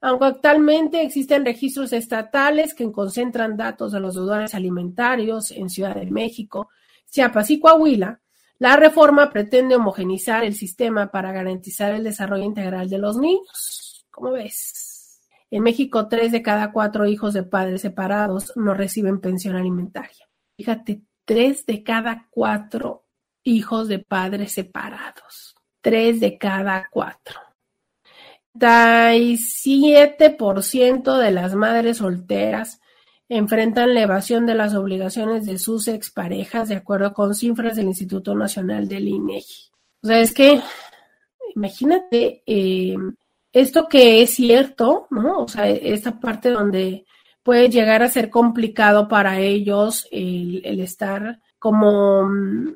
[0.00, 6.10] Aunque actualmente existen registros estatales que concentran datos de los deudores alimentarios en Ciudad de
[6.10, 6.70] México,
[7.10, 8.18] Chiapas y Coahuila,
[8.58, 14.06] la reforma pretende homogenizar el sistema para garantizar el desarrollo integral de los niños.
[14.10, 14.79] ¿Cómo ves?
[15.50, 20.28] En México, tres de cada cuatro hijos de padres separados no reciben pensión alimentaria.
[20.56, 23.04] Fíjate, tres de cada cuatro
[23.42, 25.56] hijos de padres separados.
[25.80, 27.40] Tres de cada cuatro
[30.62, 32.80] ciento de las madres solteras
[33.28, 38.34] enfrentan la evasión de las obligaciones de sus exparejas, de acuerdo con cifras del Instituto
[38.34, 39.70] Nacional del INEGI.
[40.02, 40.60] O sea, es que,
[41.54, 42.96] imagínate, eh,
[43.52, 45.40] esto que es cierto, ¿no?
[45.40, 47.04] O sea, esta parte donde
[47.42, 52.74] puede llegar a ser complicado para ellos el, el estar como mm,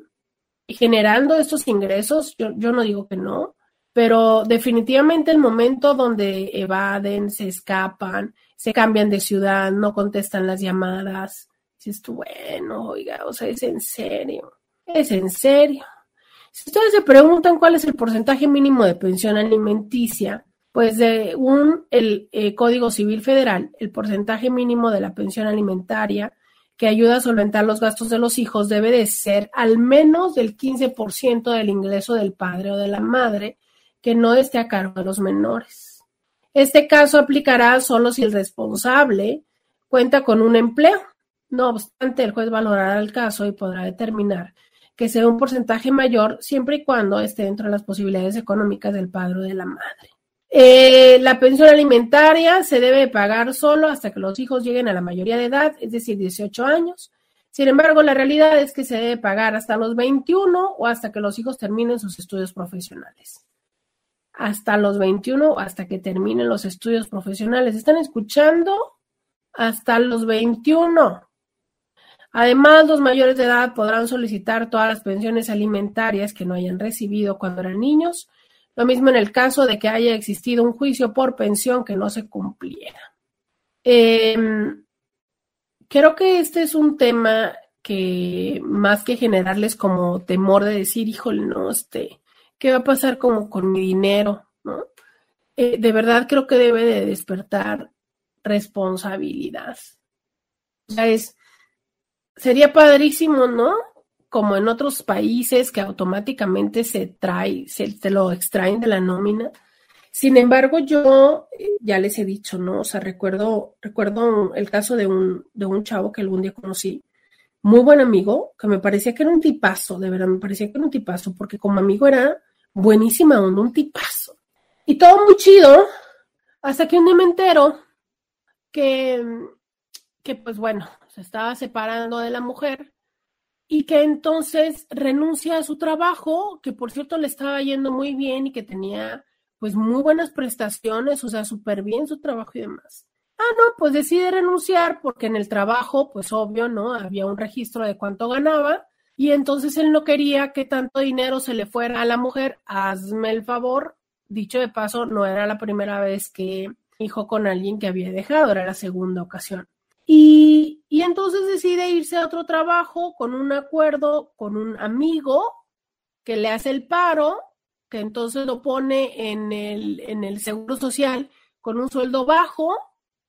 [0.67, 3.55] generando estos ingresos, yo, yo no digo que no,
[3.93, 10.59] pero definitivamente el momento donde evaden, se escapan, se cambian de ciudad, no contestan las
[10.59, 14.53] llamadas, dices tú, bueno, oiga, o sea, es en serio,
[14.85, 15.85] es en serio.
[16.51, 20.45] Si ustedes se preguntan cuál es el porcentaje mínimo de pensión alimenticia,
[20.75, 26.33] pues según el eh, Código Civil Federal, el porcentaje mínimo de la pensión alimentaria
[26.75, 30.57] que ayuda a solventar los gastos de los hijos debe de ser al menos del
[30.57, 33.57] 15% del ingreso del padre o de la madre
[34.01, 36.03] que no esté a cargo de los menores.
[36.53, 39.45] Este caso aplicará solo si el responsable
[39.87, 40.99] cuenta con un empleo.
[41.47, 44.53] No obstante, el juez valorará el caso y podrá determinar
[44.97, 49.07] que sea un porcentaje mayor siempre y cuando esté dentro de las posibilidades económicas del
[49.07, 50.14] padre o de la madre.
[50.57, 55.01] Eh, la pensión alimentaria se debe pagar solo hasta que los hijos lleguen a la
[55.01, 57.11] mayoría de edad, es decir, 18 años.
[57.51, 61.19] Sin embargo, la realidad es que se debe pagar hasta los 21 o hasta que
[61.19, 63.45] los hijos terminen sus estudios profesionales
[64.37, 67.75] hasta los 21 o hasta que terminen los estudios profesionales.
[67.75, 68.75] ¿Están escuchando?
[69.53, 71.21] Hasta los 21.
[72.31, 77.37] Además, los mayores de edad podrán solicitar todas las pensiones alimentarias que no hayan recibido
[77.37, 78.29] cuando eran niños,
[78.75, 82.09] lo mismo en el caso de que haya existido un juicio por pensión que no
[82.09, 83.15] se cumpliera.
[83.83, 84.85] Em,
[85.87, 91.45] creo que este es un tema que más que generarles como temor de decir, híjole,
[91.45, 92.19] no, este,
[92.57, 94.49] ¿Qué va a pasar como con mi dinero?
[94.63, 94.87] ¿no?
[95.55, 97.91] Eh, de verdad creo que debe de despertar
[98.43, 99.77] responsabilidad.
[100.89, 101.35] O sea, es,
[102.35, 103.75] sería padrísimo, ¿no?
[104.35, 109.49] Como en otros países que automáticamente se trae, se lo extraen de la nómina.
[110.11, 112.81] Sin embargo, yo eh, ya les he dicho, ¿no?
[112.81, 117.01] O sea, recuerdo, recuerdo el caso de un, de un chavo que algún día conocí,
[117.61, 120.73] muy buen amigo, que me parecía que era un tipazo, de verdad, me parecía que
[120.79, 122.37] era un tipazo, porque como amigo era
[122.73, 124.37] buenísima un tipazo.
[124.85, 125.87] Y todo muy chido,
[126.61, 127.79] hasta que un día me entero
[128.69, 129.47] que,
[130.21, 132.94] que pues bueno, se estaba separando de la mujer
[133.67, 138.47] y que entonces renuncia a su trabajo, que por cierto le estaba yendo muy bien
[138.47, 139.25] y que tenía
[139.59, 143.07] pues muy buenas prestaciones, o sea, súper bien su trabajo y demás.
[143.37, 146.93] Ah, no, pues decide renunciar porque en el trabajo, pues obvio, ¿no?
[146.93, 148.87] Había un registro de cuánto ganaba
[149.17, 152.59] y entonces él no quería que tanto dinero se le fuera a la mujer.
[152.65, 153.97] Hazme el favor.
[154.27, 158.51] Dicho de paso, no era la primera vez que hijo con alguien que había dejado,
[158.51, 159.67] era la segunda ocasión.
[160.05, 165.53] Y, entonces decide irse a otro trabajo con un acuerdo con un amigo
[166.23, 167.39] que le hace el paro,
[167.89, 171.29] que entonces lo pone en el, en el seguro social
[171.61, 172.75] con un sueldo bajo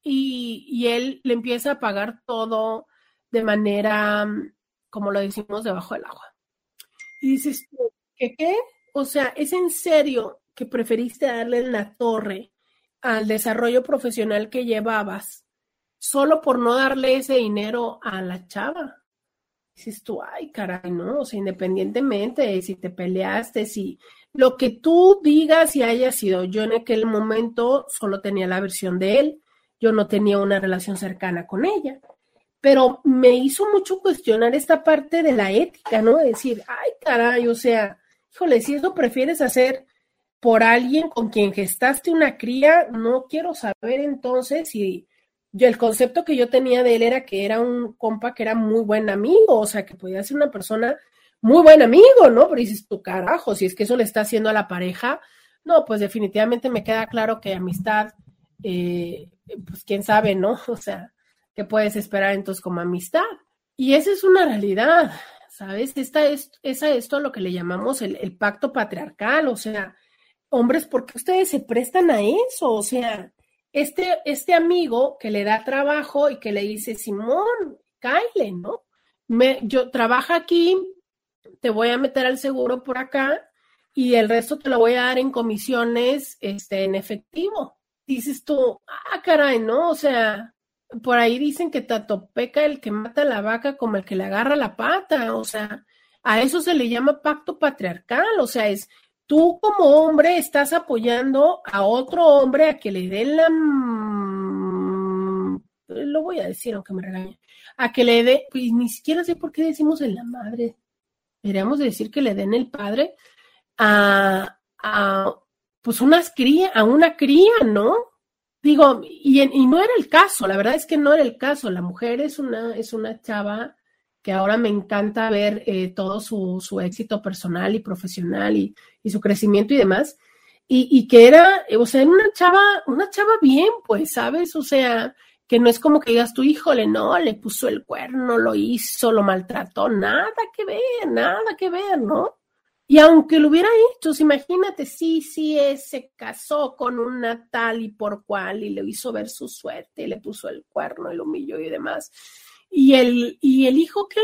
[0.03, 2.87] y, y él le empieza a pagar todo
[3.31, 4.27] de manera,
[4.89, 6.35] como lo decimos, debajo del agua.
[7.21, 7.67] Y dices,
[8.17, 8.55] ¿qué qué?
[8.95, 12.53] O sea, ¿es en serio que preferiste darle en la torre
[13.03, 15.46] al desarrollo profesional que llevabas
[15.99, 19.03] solo por no darle ese dinero a la chava?
[19.75, 21.21] Dices tú, ay, caray, ¿no?
[21.21, 23.99] O sea, independientemente de si te peleaste, si
[24.33, 28.99] lo que tú digas y haya sido, yo en aquel momento solo tenía la versión
[28.99, 29.43] de él,
[29.79, 32.01] yo no tenía una relación cercana con ella,
[32.61, 36.17] pero me hizo mucho cuestionar esta parte de la ética, ¿no?
[36.17, 37.99] Decir, ay, caray, o sea,
[38.33, 39.87] híjole, si eso prefieres hacer
[40.41, 45.07] por alguien con quien gestaste una cría, no quiero saber entonces si
[45.53, 48.55] yo el concepto que yo tenía de él era que era un compa que era
[48.55, 50.97] muy buen amigo, o sea, que podía ser una persona
[51.41, 52.49] muy buen amigo, ¿no?
[52.49, 55.21] Pero dices, tu carajo, si es que eso le está haciendo a la pareja,
[55.65, 58.15] no, pues definitivamente me queda claro que amistad,
[58.63, 59.29] eh,
[59.67, 60.59] pues quién sabe, ¿no?
[60.69, 61.13] O sea,
[61.55, 63.25] ¿qué puedes esperar entonces como amistad?
[63.77, 65.13] Y esa es una realidad,
[65.51, 65.93] ¿sabes?
[65.97, 69.95] Esta es, esa, esto lo que le llamamos el, el pacto patriarcal, o sea,
[70.49, 72.73] hombres, ¿por qué ustedes se prestan a eso?
[72.73, 73.33] O sea,
[73.77, 78.85] este, este amigo que le da trabajo y que le dice, Simón, Kyle, ¿no?
[79.29, 80.75] Me, yo trabajo aquí,
[81.61, 83.51] te voy a meter al seguro por acá
[83.93, 87.77] y el resto te lo voy a dar en comisiones este, en efectivo.
[88.07, 89.91] Dices tú, ah, caray, ¿no?
[89.91, 90.55] O sea,
[91.03, 94.17] por ahí dicen que tanto peca el que mata a la vaca como el que
[94.17, 95.85] le agarra la pata, o sea,
[96.23, 98.89] a eso se le llama pacto patriarcal, o sea, es
[99.27, 103.49] tú como hombre estás apoyando a otro hombre a que le den la...
[105.89, 107.39] Lo voy a decir aunque me regañe.
[107.77, 110.77] A que le dé, pues ni siquiera sé por qué decimos en la madre.
[111.43, 113.15] Deberíamos decir que le den el padre
[113.79, 115.35] a, a
[115.83, 117.95] pues unas cría, a una cría, ¿no?
[118.63, 121.71] Digo, y, y no era el caso, la verdad es que no era el caso.
[121.71, 123.77] La mujer es una, es una chava
[124.27, 129.11] que ahora me encanta ver eh, todo su, su, éxito personal y profesional y, y
[129.11, 130.19] su crecimiento y demás.
[130.67, 134.57] Y, y, que era, o sea, era una chava, una chava bien, pues, ¿sabes?
[134.57, 135.15] O sea,
[135.47, 139.13] que no es como que digas tu híjole, no, le puso el cuerno, lo hizo,
[139.13, 142.39] lo maltrató, nada que ver, nada que ver, ¿no?
[142.89, 148.25] Y aunque lo hubiera hecho, imagínate, sí, sí, se casó con una tal y por
[148.25, 151.71] cual y le hizo ver su suerte le puso el cuerno y lo humilló y
[151.71, 152.11] demás
[152.71, 154.21] ¿Y el, ¿Y el hijo qué?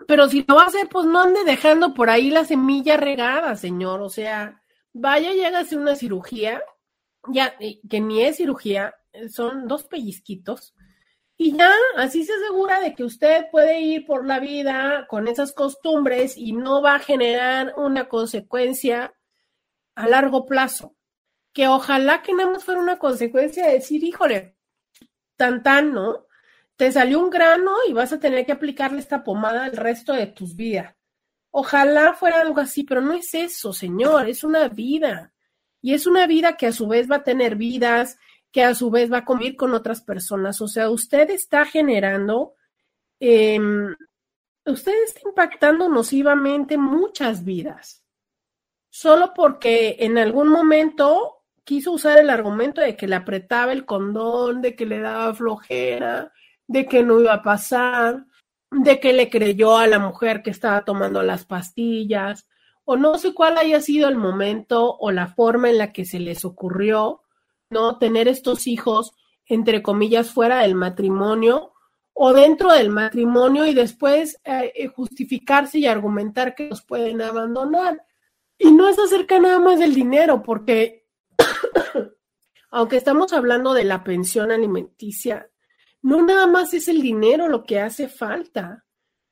[0.07, 3.57] pero si lo va a hacer, pues no ande dejando por ahí la semilla regada,
[3.57, 4.01] señor.
[4.01, 4.61] O sea,
[4.93, 6.63] vaya y hágase una cirugía,
[7.27, 7.57] ya,
[7.89, 8.95] que ni es cirugía,
[9.29, 10.73] son dos pellizquitos.
[11.35, 15.51] Y ya, así se asegura de que usted puede ir por la vida con esas
[15.51, 19.13] costumbres y no va a generar una consecuencia
[19.95, 20.94] a largo plazo
[21.55, 24.57] que ojalá que nada más fuera una consecuencia de decir, híjole,
[25.37, 26.27] tan ¿no?
[26.75, 30.27] Te salió un grano y vas a tener que aplicarle esta pomada el resto de
[30.27, 30.93] tus vidas.
[31.51, 35.33] Ojalá fuera algo así, pero no es eso, señor, es una vida.
[35.81, 38.17] Y es una vida que a su vez va a tener vidas,
[38.51, 40.59] que a su vez va a convivir con otras personas.
[40.59, 42.55] O sea, usted está generando,
[43.21, 43.95] em,
[44.65, 48.03] usted está impactando nocivamente muchas vidas.
[48.89, 51.34] Solo porque en algún momento
[51.65, 56.31] quiso usar el argumento de que le apretaba el condón, de que le daba flojera,
[56.67, 58.25] de que no iba a pasar,
[58.71, 62.47] de que le creyó a la mujer que estaba tomando las pastillas,
[62.85, 66.19] o no sé cuál haya sido el momento o la forma en la que se
[66.19, 67.23] les ocurrió,
[67.71, 67.97] ¿no?
[67.97, 69.13] Tener estos hijos,
[69.47, 71.73] entre comillas, fuera del matrimonio
[72.13, 78.05] o dentro del matrimonio y después eh, eh, justificarse y argumentar que los pueden abandonar.
[78.57, 81.04] Y no es acerca nada más del dinero, porque
[82.71, 85.49] aunque estamos hablando de la pensión alimenticia,
[86.01, 88.85] no nada más es el dinero lo que hace falta.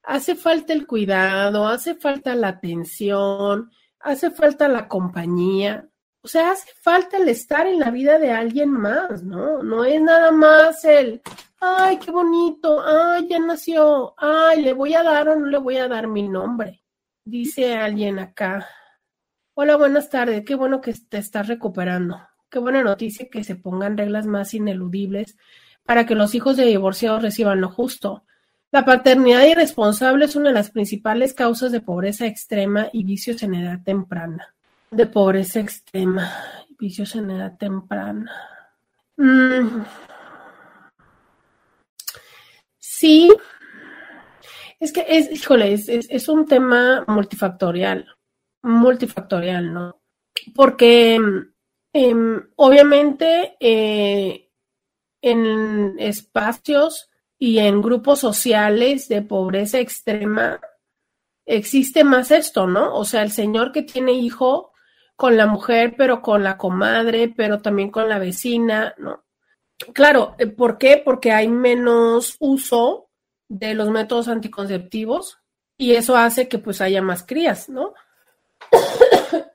[0.04, 5.88] hace falta el cuidado, hace falta la atención, hace falta la compañía.
[6.22, 9.62] O sea, hace falta el estar en la vida de alguien más, ¿no?
[9.62, 11.22] No es nada más el,
[11.60, 15.78] ay, qué bonito, ay, ya nació, ay, le voy a dar o no le voy
[15.78, 16.82] a dar mi nombre.
[17.26, 18.68] Dice alguien acá.
[19.56, 22.20] Hola, buenas tardes, qué bueno que te estás recuperando.
[22.50, 25.38] Qué buena noticia que se pongan reglas más ineludibles
[25.86, 28.26] para que los hijos de divorciados reciban lo justo.
[28.72, 33.54] La paternidad irresponsable es una de las principales causas de pobreza extrema y vicios en
[33.54, 34.56] edad temprana.
[34.90, 36.32] De pobreza extrema
[36.68, 38.32] y vicios en edad temprana.
[39.18, 39.84] Mm.
[42.80, 43.32] Sí,
[44.80, 48.08] es que es, híjole, es, un tema multifactorial,
[48.64, 50.02] multifactorial, ¿no?
[50.56, 51.20] Porque
[51.94, 54.50] em, obviamente eh,
[55.22, 60.60] en espacios y en grupos sociales de pobreza extrema
[61.46, 62.96] existe más esto, ¿no?
[62.96, 64.72] O sea, el señor que tiene hijo
[65.16, 69.26] con la mujer, pero con la comadre, pero también con la vecina, ¿no?
[69.94, 71.02] Claro, eh, ¿por qué?
[71.04, 73.10] Porque hay menos uso
[73.50, 75.40] de los métodos anticonceptivos
[75.78, 77.94] y eso hace que pues haya más crías, ¿no?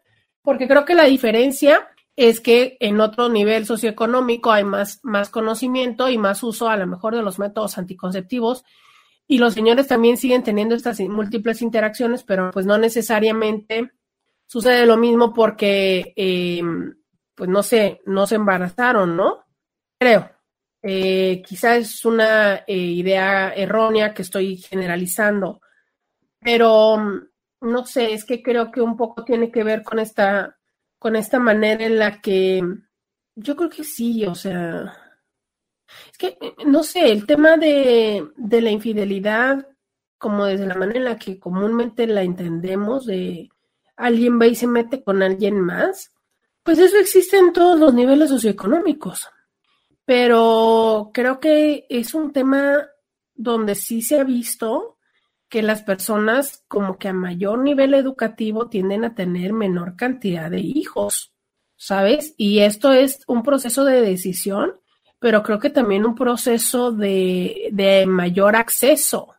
[0.43, 6.09] Porque creo que la diferencia es que en otro nivel socioeconómico hay más, más conocimiento
[6.09, 8.65] y más uso a lo mejor de los métodos anticonceptivos
[9.29, 13.93] y los señores también siguen teniendo estas múltiples interacciones, pero pues no necesariamente
[14.47, 16.63] sucede lo mismo porque, eh,
[17.35, 19.45] pues no sé, no se embarazaron, ¿no?
[19.99, 20.31] Creo.
[20.83, 25.61] Eh, quizás es una eh, idea errónea que estoy generalizando,
[26.41, 26.97] pero
[27.61, 30.59] no sé, es que creo que un poco tiene que ver con esta
[30.99, 32.63] con esta manera en la que
[33.37, 34.93] yo creo que sí, o sea,
[36.11, 39.67] es que, no sé, el tema de, de la infidelidad,
[40.19, 43.49] como desde la manera en la que comúnmente la entendemos, de
[43.97, 46.13] alguien va y se mete con alguien más,
[46.63, 49.29] pues eso existe en todos los niveles socioeconómicos.
[50.05, 52.87] Pero creo que es un tema
[53.35, 54.98] donde sí se ha visto
[55.49, 60.61] que las personas como que a mayor nivel educativo tienden a tener menor cantidad de
[60.61, 61.33] hijos,
[61.77, 62.35] ¿sabes?
[62.37, 64.73] Y esto es un proceso de decisión,
[65.19, 69.35] pero creo que también un proceso de, de mayor acceso.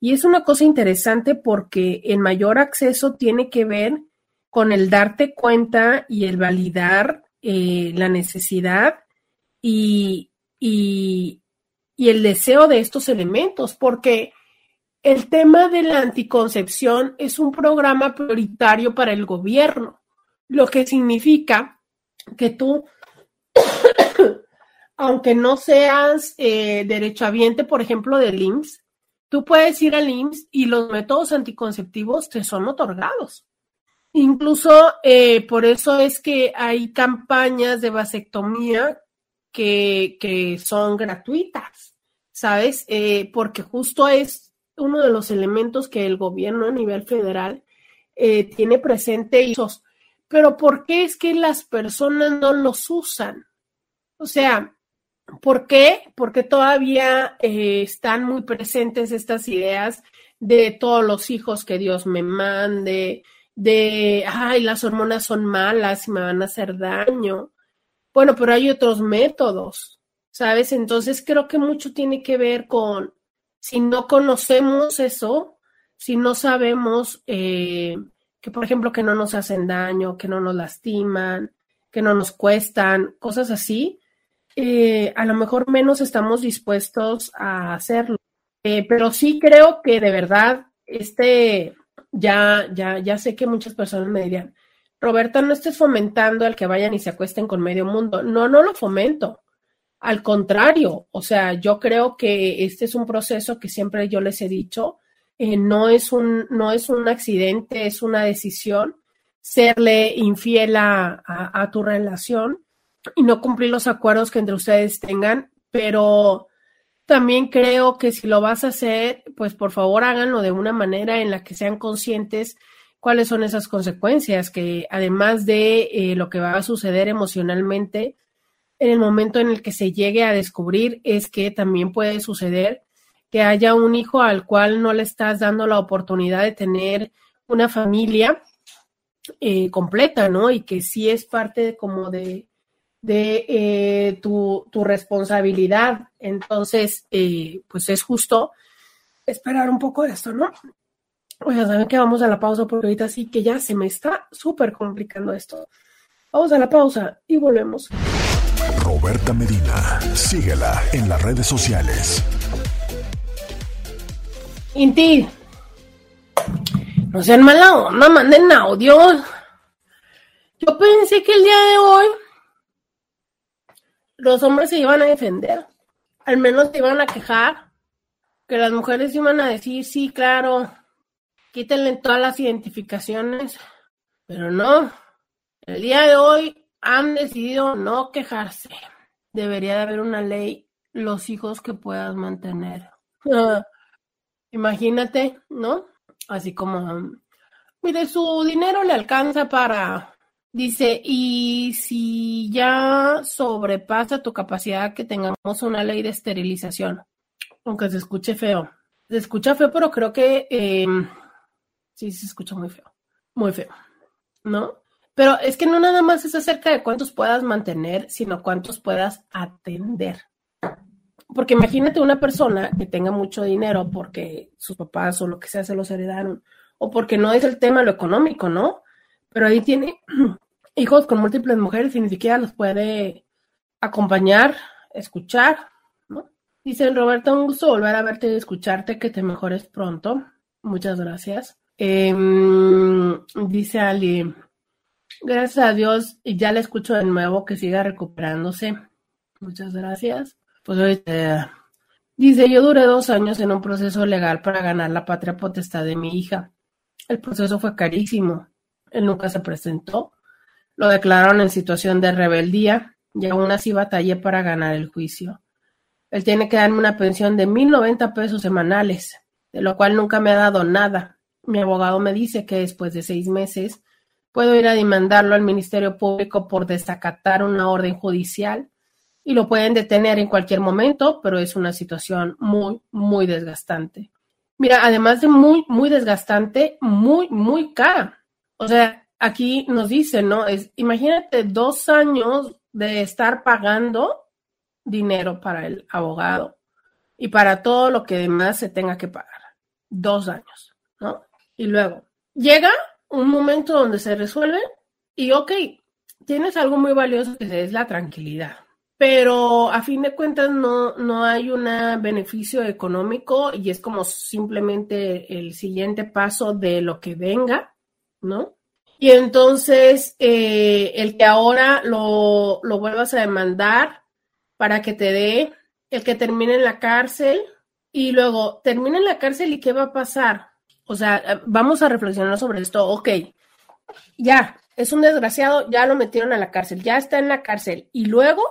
[0.00, 3.98] Y es una cosa interesante porque el mayor acceso tiene que ver
[4.50, 8.96] con el darte cuenta y el validar eh, la necesidad
[9.62, 11.42] y, y,
[11.96, 14.32] y el deseo de estos elementos, porque
[15.02, 20.00] el tema de la anticoncepción es un programa prioritario para el gobierno,
[20.48, 21.80] lo que significa
[22.36, 22.84] que tú,
[24.96, 28.84] aunque no seas eh, derechohabiente, por ejemplo, del IMSS,
[29.28, 33.44] tú puedes ir al IMSS y los métodos anticonceptivos te son otorgados.
[34.12, 39.00] Incluso eh, por eso es que hay campañas de vasectomía
[39.50, 41.96] que, que son gratuitas,
[42.30, 42.84] ¿sabes?
[42.88, 47.62] Eh, porque justo es uno de los elementos que el gobierno a nivel federal
[48.16, 49.42] eh, tiene presente.
[49.42, 49.54] Y,
[50.28, 53.46] pero ¿por qué es que las personas no los usan?
[54.18, 54.74] O sea,
[55.40, 56.12] ¿por qué?
[56.14, 60.02] Porque todavía eh, están muy presentes estas ideas
[60.40, 63.22] de todos los hijos que Dios me mande,
[63.54, 67.52] de, ay, las hormonas son malas y me van a hacer daño.
[68.12, 70.00] Bueno, pero hay otros métodos,
[70.30, 70.72] ¿sabes?
[70.72, 73.14] Entonces creo que mucho tiene que ver con,
[73.62, 75.56] si no conocemos eso,
[75.96, 77.96] si no sabemos eh,
[78.40, 81.52] que, por ejemplo, que no nos hacen daño, que no nos lastiman,
[81.88, 84.00] que no nos cuestan, cosas así,
[84.56, 88.16] eh, a lo mejor menos estamos dispuestos a hacerlo.
[88.64, 91.76] Eh, pero sí creo que de verdad, este,
[92.10, 94.56] ya, ya, ya sé que muchas personas me dirían,
[95.00, 98.24] Roberta, no estés fomentando al que vayan y se acuesten con medio mundo.
[98.24, 99.42] No, no lo fomento.
[100.02, 104.42] Al contrario, o sea, yo creo que este es un proceso que siempre yo les
[104.42, 104.98] he dicho,
[105.38, 108.96] eh, no, es un, no es un accidente, es una decisión
[109.40, 112.64] serle infiel a, tu relación
[113.14, 116.48] y no cumplir los acuerdos que entre ustedes tengan, pero
[117.06, 121.20] también creo que si lo vas a hacer, pues por favor háganlo de una manera
[121.20, 122.56] en la que sean conscientes
[122.98, 128.16] cuáles son esas consecuencias, que además de eh, lo que va a suceder emocionalmente,
[128.82, 132.82] en el momento en el que se llegue a descubrir es que también puede suceder
[133.30, 137.12] que haya un hijo al cual no le estás dando la oportunidad de tener
[137.46, 138.42] una familia
[139.38, 140.50] eh, completa, ¿no?
[140.50, 142.48] Y que sí es parte como de,
[143.00, 146.08] de eh, tu, responsabilidad.
[146.18, 148.50] Entonces, eh, pues es justo
[149.24, 150.50] esperar un poco esto, ¿no?
[151.44, 154.26] Oiga, saben que vamos a la pausa porque ahorita sí que ya se me está
[154.32, 155.68] súper complicando esto.
[156.32, 157.88] Vamos a la pausa y volvemos.
[159.02, 162.22] Roberta Medina, síguela en las redes sociales.
[164.76, 165.28] Inti,
[167.08, 169.16] no sean mala onda, manden audios.
[170.60, 172.06] Yo pensé que el día de hoy
[174.18, 175.66] los hombres se iban a defender,
[176.24, 177.72] al menos se iban a quejar,
[178.46, 180.72] que las mujeres iban a decir, sí, claro,
[181.52, 183.58] quítenle todas las identificaciones,
[184.26, 184.92] pero no,
[185.62, 188.68] el día de hoy han decidido no quejarse.
[189.32, 192.90] Debería de haber una ley, los hijos que puedas mantener.
[194.50, 195.86] Imagínate, ¿no?
[196.28, 197.12] Así como,
[197.82, 200.14] mire, su dinero le alcanza para,
[200.52, 207.02] dice, y si ya sobrepasa tu capacidad que tengamos una ley de esterilización,
[207.64, 208.70] aunque se escuche feo.
[209.08, 210.86] Se escucha feo, pero creo que eh,
[211.94, 212.92] sí, se escucha muy feo,
[213.34, 213.70] muy feo,
[214.44, 214.81] ¿no?
[215.14, 219.24] Pero es que no nada más es acerca de cuántos puedas mantener, sino cuántos puedas
[219.30, 220.22] atender
[221.34, 225.64] porque imagínate una persona que tenga mucho dinero porque sus papás o lo que sea
[225.64, 226.42] se los heredaron,
[226.78, 228.82] o porque no es el tema lo económico, ¿no?
[229.28, 230.00] Pero ahí tiene
[230.74, 233.24] hijos con múltiples mujeres y ni siquiera los puede
[233.80, 234.56] acompañar,
[234.92, 235.68] escuchar,
[236.08, 236.28] ¿no?
[236.64, 240.24] Dice Roberto, un gusto volver a verte y escucharte, que te mejores pronto.
[240.62, 241.58] Muchas gracias.
[241.78, 244.32] Em, dice Ali,
[245.22, 248.76] gracias a Dios, y ya le escucho de nuevo, que siga recuperándose.
[249.40, 250.36] Muchas gracias.
[250.62, 251.52] Pues ahorita
[252.16, 255.96] dice, yo duré dos años en un proceso legal para ganar la patria potestad de
[255.96, 256.52] mi hija.
[257.08, 258.46] El proceso fue carísimo.
[258.90, 260.12] Él nunca se presentó.
[260.76, 265.40] Lo declararon en situación de rebeldía y aún así batallé para ganar el juicio.
[266.10, 269.18] Él tiene que darme una pensión de mil noventa pesos semanales,
[269.52, 271.18] de lo cual nunca me ha dado nada.
[271.42, 273.82] Mi abogado me dice que después de seis meses
[274.32, 278.70] puedo ir a demandarlo al Ministerio Público por desacatar una orden judicial
[279.24, 284.10] y lo pueden detener en cualquier momento, pero es una situación muy, muy desgastante.
[284.58, 288.24] Mira, además de muy, muy desgastante, muy, muy cara.
[288.56, 290.46] O sea, aquí nos dicen, ¿no?
[290.46, 294.30] Es, imagínate dos años de estar pagando
[294.84, 296.58] dinero para el abogado
[297.16, 299.40] y para todo lo que demás se tenga que pagar.
[299.88, 301.22] Dos años, ¿no?
[301.56, 302.04] Y luego
[302.34, 302.70] llega
[303.12, 304.58] un momento donde se resuelve
[305.14, 305.52] y, ok,
[306.26, 308.56] tienes algo muy valioso que es la tranquilidad
[309.02, 311.64] pero a fin de cuentas no, no hay un
[312.00, 317.74] beneficio económico y es como simplemente el siguiente paso de lo que venga,
[318.20, 318.58] ¿no?
[319.00, 324.04] Y entonces eh, el que ahora lo, lo vuelvas a demandar
[324.56, 325.52] para que te dé,
[325.90, 327.42] el que termine en la cárcel
[327.90, 330.51] y luego termine en la cárcel y qué va a pasar.
[330.86, 332.86] O sea, vamos a reflexionar sobre esto.
[332.88, 333.08] Ok,
[334.18, 337.88] ya, es un desgraciado, ya lo metieron a la cárcel, ya está en la cárcel
[337.92, 338.42] y luego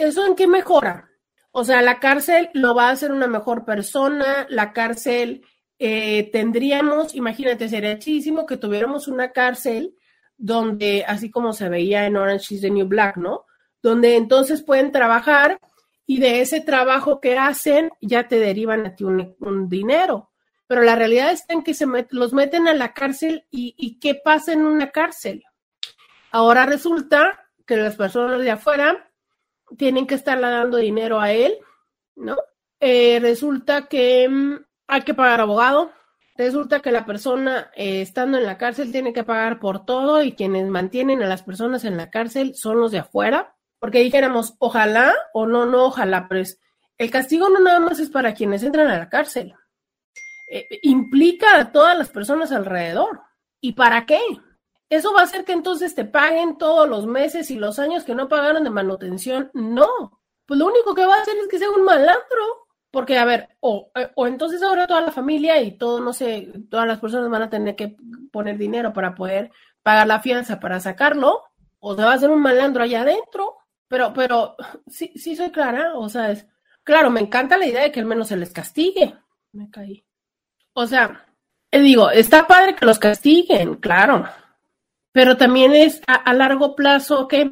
[0.00, 1.10] ¿Eso en qué mejora?
[1.52, 5.44] O sea, la cárcel lo va a hacer una mejor persona, la cárcel
[5.78, 9.94] eh, tendríamos, imagínate, sería chísimo que tuviéramos una cárcel
[10.38, 13.44] donde, así como se veía en Orange is the New Black, ¿no?
[13.82, 15.60] Donde entonces pueden trabajar
[16.06, 20.29] y de ese trabajo que hacen ya te derivan a ti un, dinero.
[20.70, 24.52] Pero la realidad está en que se los meten a la cárcel y, ¿qué pasa
[24.52, 25.42] en una cárcel?
[26.30, 29.10] Ahora resulta que las personas de afuera
[29.76, 31.54] tienen que estarle dando dinero a él,
[32.14, 32.36] ¿no?
[32.78, 35.90] Eh, resulta que mm, hay que pagar abogado,
[36.36, 40.34] resulta que la persona eh, estando en la cárcel tiene que pagar por todo y
[40.34, 45.12] quienes mantienen a las personas en la cárcel son los de afuera, porque dijéramos, ojalá
[45.32, 46.44] o no, no, ojalá, pero
[46.96, 49.56] el castigo no nada más es para quienes entran a la cárcel,
[50.52, 53.22] eh, implica a todas las personas alrededor.
[53.60, 54.20] ¿Y para qué?
[54.88, 58.16] ¿Eso va a hacer que entonces te paguen todos los meses y los años que
[58.16, 59.50] no pagaron de manutención?
[59.54, 60.20] No.
[60.46, 62.66] Pues lo único que va a hacer es que sea un malandro.
[62.90, 66.52] Porque, a ver, o, eh, o entonces ahora toda la familia y todo, no sé,
[66.68, 67.96] todas las personas van a tener que
[68.32, 69.52] poner dinero para poder
[69.84, 71.44] pagar la fianza para sacarlo,
[71.78, 73.58] o se va a hacer un malandro allá adentro.
[73.86, 74.56] Pero, pero,
[74.88, 76.46] sí, sí soy clara, o sea, es,
[76.82, 79.14] claro, me encanta la idea de que al menos se les castigue.
[79.52, 80.04] Me caí.
[80.72, 81.26] O sea,
[81.70, 84.24] eh, digo, está padre que los castiguen, claro,
[85.12, 87.50] pero también es a, largo plazo que,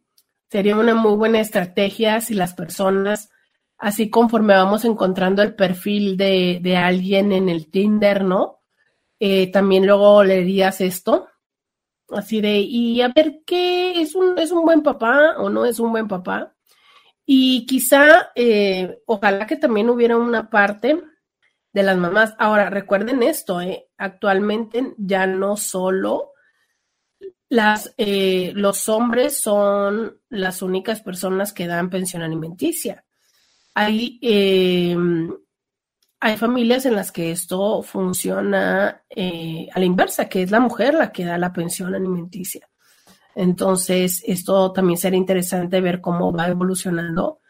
[0.50, 3.30] sería una muy buena estrategia si las personas,
[3.78, 8.60] así conforme vamos encontrando el perfil de, alguien en el Tinder, ¿no?
[9.18, 11.28] Eh, también luego leerías esto,
[12.16, 15.78] así de, y a ver qué es un, es un buen papá o no es
[15.78, 16.54] un buen papá.
[17.26, 21.02] Y quizá, eh, ojalá que también hubiera una parte
[21.72, 22.34] de las mamás.
[22.38, 23.88] Ahora, recuerden esto, ¿eh?
[23.96, 26.32] actualmente ya no solo
[27.48, 33.04] las, eh, los hombres son las únicas personas que dan pensión alimenticia.
[33.74, 34.96] Hay, eh,
[36.24, 41.12] hay familias en las que esto funciona a la inversa, que es la mujer la
[41.12, 42.66] que da la pensión alimenticia.
[43.34, 47.40] Entonces, esto también será interesante ver cómo va evolucionando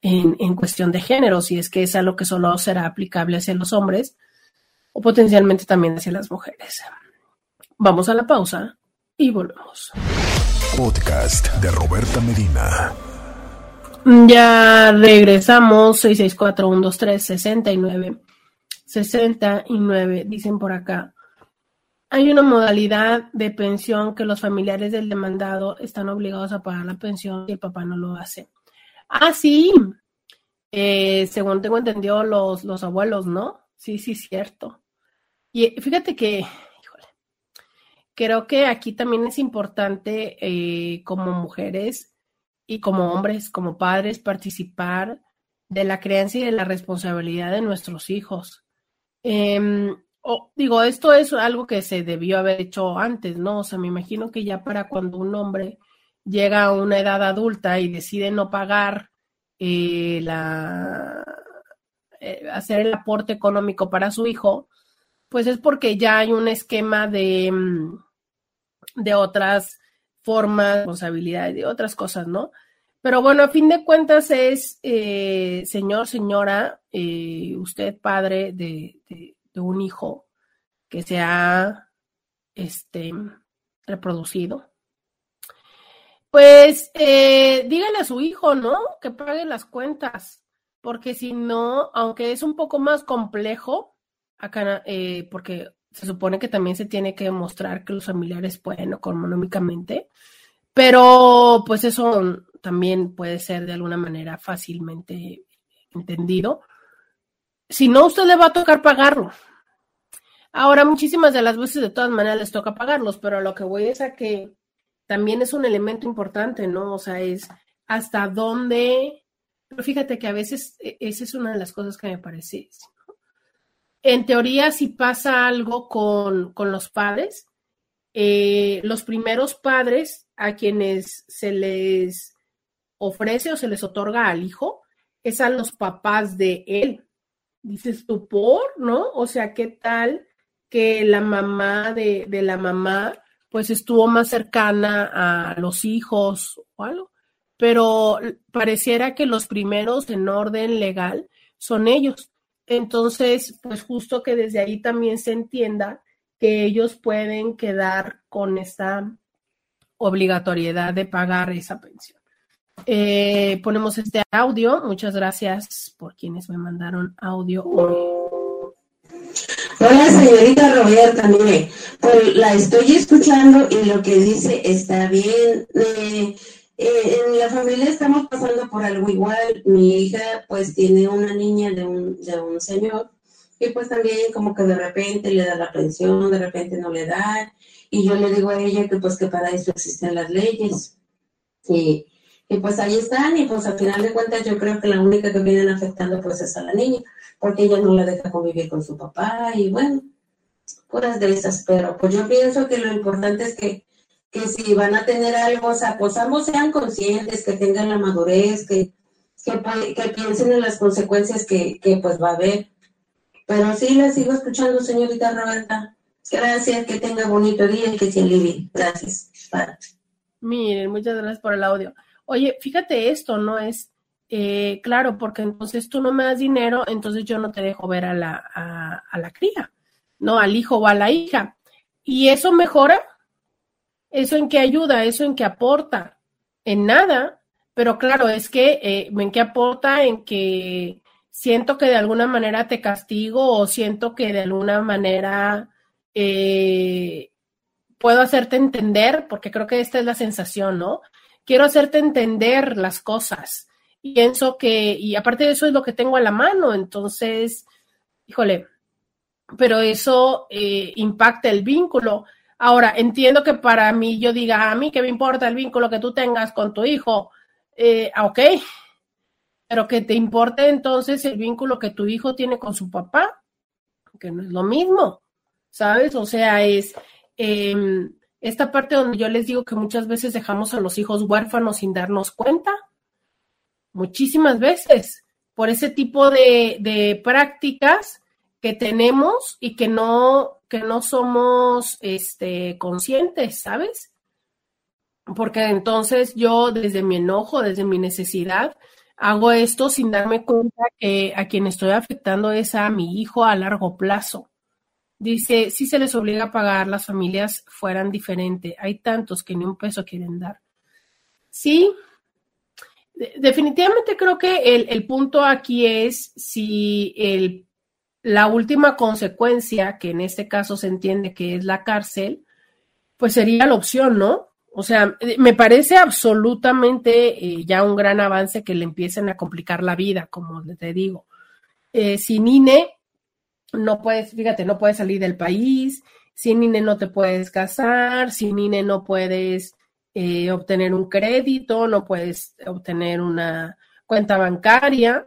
[0.00, 3.72] en, cuestión de género, si es que es algo que solo será aplicable hacia los
[3.72, 4.16] hombres
[4.92, 6.82] o potencialmente también hacia las mujeres.
[7.78, 8.78] Vamos a la pausa
[9.16, 9.90] y volvemos.
[10.76, 12.92] Podcast de Roberta Medina.
[14.04, 18.20] Ya regresamos, 664-123-69.
[18.86, 21.14] 69, dicen por acá.
[22.08, 26.98] Hay una modalidad de pensión que los familiares del demandado están obligados a pagar la
[26.98, 28.48] pensión y el papá no lo hace.
[29.08, 29.72] Ah, sí.
[30.72, 33.60] Eh, según tengo entendido, los, los abuelos, ¿no?
[33.76, 34.80] Sí, sí, cierto.
[35.52, 37.04] Y fíjate que, híjole,
[38.14, 42.09] creo que aquí también es importante eh, como mujeres
[42.70, 45.20] y como hombres, como padres, participar
[45.68, 48.64] de la creencia y de la responsabilidad de nuestros hijos.
[49.24, 49.96] Em,
[50.54, 53.58] digo, esto es algo que se debió haber hecho antes, ¿no?
[53.58, 55.78] O sea, me imagino que ya para cuando un hombre
[56.24, 59.10] llega a una edad adulta y decide no pagar
[59.58, 61.24] eh, la,
[62.20, 64.68] eh, hacer el aporte económico para su hijo,
[65.28, 67.98] pues es porque ya hay un esquema de, mm,
[68.94, 69.79] de otras
[70.22, 72.50] formas, responsabilidades, de otras cosas, ¿no?
[73.02, 79.60] Pero bueno, a fin de cuentas es, eh, señor, señora, eh, usted padre de, de,
[79.60, 80.26] un hijo
[80.88, 81.88] que se ha
[82.54, 83.12] este,
[83.86, 84.70] reproducido.
[86.30, 88.78] Pues eh, dígale a su hijo, ¿no?
[89.00, 90.44] Que pague las cuentas,
[90.80, 93.96] porque si no, aunque es un poco más complejo,
[94.38, 98.92] acá, eh, porque se supone que también se tiene que demostrar que los familiares pueden
[98.92, 100.08] económicamente,
[100.72, 105.44] pero pues eso también puede ser de alguna manera fácilmente
[105.92, 106.62] entendido.
[107.68, 109.32] Si no, usted le va a tocar pagarlo.
[110.52, 113.84] Ahora, muchísimas de las veces de todas maneras les toca pagarlos, pero lo que voy
[113.84, 114.52] es a que
[115.06, 116.94] también es un elemento importante, ¿no?
[116.94, 117.48] O sea, es
[117.86, 119.24] hasta dónde,
[119.68, 122.68] pero fíjate que a veces e, esa es una de las cosas que me parece.
[124.02, 127.46] En teoría, si pasa algo con, con los padres,
[128.14, 132.34] eh, los primeros padres a quienes se les
[132.98, 134.82] ofrece o se les otorga al hijo
[135.22, 137.04] es a los papás de él.
[137.62, 139.10] Dices tú, por, ¿no?
[139.12, 140.26] O sea, ¿qué tal
[140.68, 146.84] que la mamá de, de la mamá pues estuvo más cercana a los hijos o
[146.84, 147.10] algo?
[147.56, 148.18] Pero
[148.50, 151.28] pareciera que los primeros en orden legal
[151.58, 152.29] son ellos.
[152.70, 156.02] Entonces, pues justo que desde ahí también se entienda
[156.38, 159.12] que ellos pueden quedar con esta
[159.98, 162.20] obligatoriedad de pagar esa pensión.
[162.86, 164.82] Eh, ponemos este audio.
[164.84, 167.96] Muchas gracias por quienes me mandaron audio hoy.
[169.80, 175.66] Hola, señorita Roberta, mire, pues la estoy escuchando y lo que dice está bien.
[175.74, 176.36] Eh,
[176.80, 179.62] eh, en la familia estamos pasando por algo igual.
[179.66, 183.10] Mi hija pues tiene una niña de un, de un señor
[183.58, 187.04] y pues también como que de repente le da la pensión, de repente no le
[187.04, 187.52] da.
[187.90, 190.96] Y yo le digo a ella que pues que para eso existen las leyes.
[191.68, 192.06] Y,
[192.48, 195.32] y pues ahí están y pues al final de cuentas yo creo que la única
[195.32, 197.00] que vienen afectando pues es a la niña,
[197.38, 200.02] porque ella no la deja convivir con su papá y bueno,
[200.88, 201.64] puras de esas.
[201.66, 203.84] Pero pues yo pienso que lo importante es que,
[204.30, 207.98] que si van a tener algo, o sea, pues ambos sean conscientes, que tengan la
[207.98, 208.92] madurez, que,
[209.44, 212.70] que, piensen en las consecuencias que, que pues va a haber.
[213.46, 215.96] Pero sí, la sigo escuchando, señorita Roberta.
[216.30, 218.68] Gracias, que tenga bonito día y que se alivie.
[218.72, 219.30] Gracias.
[220.40, 221.92] Miren, muchas gracias por el audio.
[222.24, 223.58] Oye, fíjate esto, ¿no?
[223.58, 223.90] Es
[224.28, 228.04] eh, claro, porque entonces tú no me das dinero, entonces yo no te dejo ver
[228.04, 228.36] a la,
[229.10, 229.72] a, la cría,
[230.20, 230.38] ¿no?
[230.38, 231.56] Al hijo o a la hija.
[232.04, 233.00] ¿Y eso mejora?
[234.10, 235.04] ¿Eso en qué ayuda?
[235.04, 236.18] ¿Eso en qué aporta?
[236.64, 237.40] En nada,
[237.74, 241.00] pero claro, es que eh, en qué aporta, en que
[241.30, 245.70] siento que de alguna manera te castigo o siento que de alguna manera
[246.14, 247.30] eh,
[247.98, 251.00] puedo hacerte entender, porque creo que esta es la sensación, ¿no?
[251.44, 253.68] Quiero hacerte entender las cosas.
[254.02, 257.66] Pienso que, y aparte de eso es lo que tengo a la mano, entonces,
[258.26, 258.66] híjole,
[259.56, 262.24] pero eso eh, impacta el vínculo.
[262.62, 265.98] Ahora, entiendo que para mí yo diga, a mí que me importa el vínculo que
[265.98, 267.30] tú tengas con tu hijo,
[267.74, 268.38] eh, ah, ok,
[269.66, 273.42] pero que te importe entonces el vínculo que tu hijo tiene con su papá,
[274.18, 275.22] que no es lo mismo,
[275.70, 276.14] ¿sabes?
[276.14, 276.94] O sea, es
[277.38, 278.12] em,
[278.42, 281.94] esta parte donde yo les digo que muchas veces dejamos a los hijos huérfanos sin
[281.94, 282.72] darnos cuenta,
[283.94, 285.24] muchísimas veces,
[285.54, 288.19] por ese tipo de prácticas
[288.60, 294.12] que tenemos y que no, que no somos este, conscientes, ¿sabes?
[295.24, 298.76] Porque entonces yo desde mi enojo, desde mi necesidad,
[299.16, 303.56] hago esto sin darme cuenta que a quien estoy afectando es a mi hijo a
[303.56, 304.50] largo plazo.
[305.18, 308.74] Dice, si se les obliga a pagar, las familias fueran diferentes.
[308.78, 310.60] Hay tantos que ni un peso quieren dar.
[311.50, 311.92] Sí,
[313.36, 317.66] definitivamente creo que el, punto aquí es si el,
[318.22, 322.44] la última consecuencia, que en este caso se entiende que es la cárcel,
[323.16, 324.48] pues sería la opción, ¿no?
[324.72, 329.36] O sea, eh, me parece absolutamente eh, ya un gran avance que le empiecen a
[329.36, 331.26] complicar la vida, como te digo.
[331.92, 332.88] Eh, sin INE,
[333.72, 336.02] no puedes, fíjate, no puedes salir del país,
[336.34, 339.74] sin INE no te puedes casar, sin INE no puedes
[340.52, 343.76] obtener un crédito, no puedes obtener una
[344.06, 345.24] cuenta bancaria,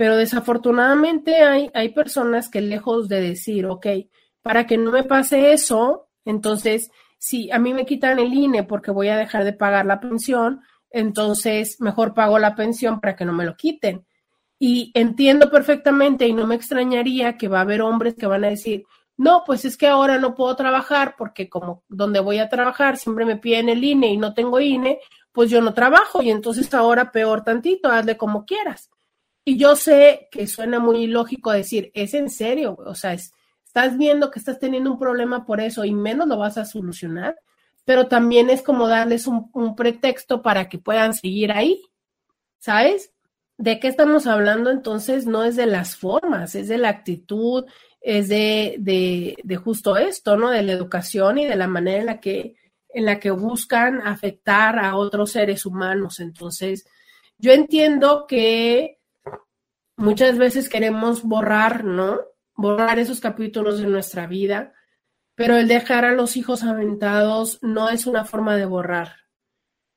[0.00, 3.86] pero desafortunadamente hay, hay personas que lejos de decir, ok,
[4.40, 8.92] para que no me pase eso, entonces si a mí me quitan el INE porque
[8.92, 13.34] voy a dejar de pagar la pensión, entonces mejor pago la pensión para que no
[13.34, 14.06] me lo quiten.
[14.58, 18.48] Y entiendo perfectamente y no me extrañaría que va a haber hombres que van a
[18.48, 18.86] decir,
[19.18, 23.26] no, pues es que ahora no puedo trabajar porque como donde voy a trabajar siempre
[23.26, 24.98] me piden el INE y no tengo INE,
[25.30, 28.88] pues yo no trabajo y entonces ahora peor tantito, hazle como quieras.
[29.50, 34.30] Y yo sé que suena muy ilógico decir, es en serio, o sea, estás viendo
[34.30, 37.34] que estás teniendo un problema por eso y menos lo vas a solucionar,
[37.84, 41.82] pero también es como darles un, un pretexto para que puedan seguir ahí,
[42.60, 43.12] ¿sabes?
[43.58, 45.26] ¿De qué estamos hablando entonces?
[45.26, 47.64] No es de las formas, es de la actitud,
[48.00, 50.50] es de, de, de, justo esto, ¿no?
[50.50, 52.54] De la educación y de la manera en la que,
[52.88, 56.20] en la que buscan afectar a otros seres humanos.
[56.20, 56.86] Entonces,
[57.36, 58.99] yo entiendo que
[60.00, 62.20] muchas veces queremos borrar, ¿no?
[62.56, 64.74] Borrar esos capítulos de nuestra vida,
[65.34, 69.20] pero el dejar a los hijos aventados no es una forma de borrar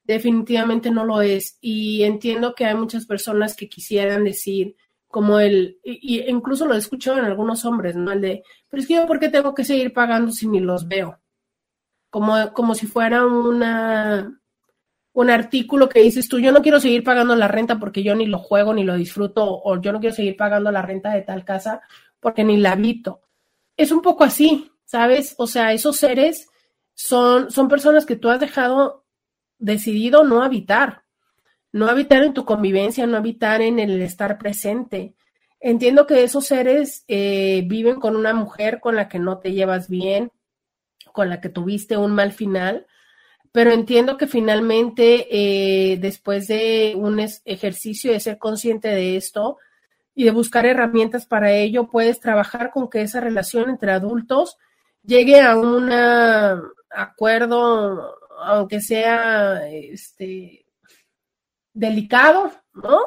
[0.04, 1.58] definitivamente no lo es.
[1.62, 4.76] Y entiendo que hay muchas personas que quisieran decir,
[5.08, 8.12] como el, y, incluso lo he escuchado en algunos hombres, ¿no?
[8.12, 10.88] El de, pero es que yo, ¿por qué tengo que seguir pagando si ni los
[10.88, 11.20] veo?
[12.10, 14.40] Como, como si fuera una,
[15.14, 18.26] un artículo que dices tú, yo no quiero seguir pagando la renta porque yo ni
[18.26, 21.46] lo juego ni lo disfruto, o yo no quiero seguir pagando la renta de tal
[21.46, 21.82] casa
[22.20, 23.22] porque ni la habito.
[23.78, 25.36] Es un poco así, ¿sabes?
[25.38, 26.50] O sea, esos seres
[26.96, 29.06] son, son personas que tú has dejado
[29.60, 31.04] decidido no habitar,
[31.72, 35.16] no habitar en tu convivencia, no habitar en el estar presente.
[35.60, 39.90] Entiendo que esos seres eh, viven con una mujer con la que no te llevas
[39.90, 40.32] bien,
[41.14, 42.88] con la que tuviste un mal final,
[43.54, 49.58] pero entiendo que finalmente eh, después de un ejercicio de ser consciente de esto
[50.16, 54.58] y de buscar herramientas para ello, puedes trabajar con que esa relación entre adultos
[55.04, 55.92] llegue a un
[56.90, 60.66] acuerdo aunque sea este,
[61.74, 63.00] delicado, ¿no?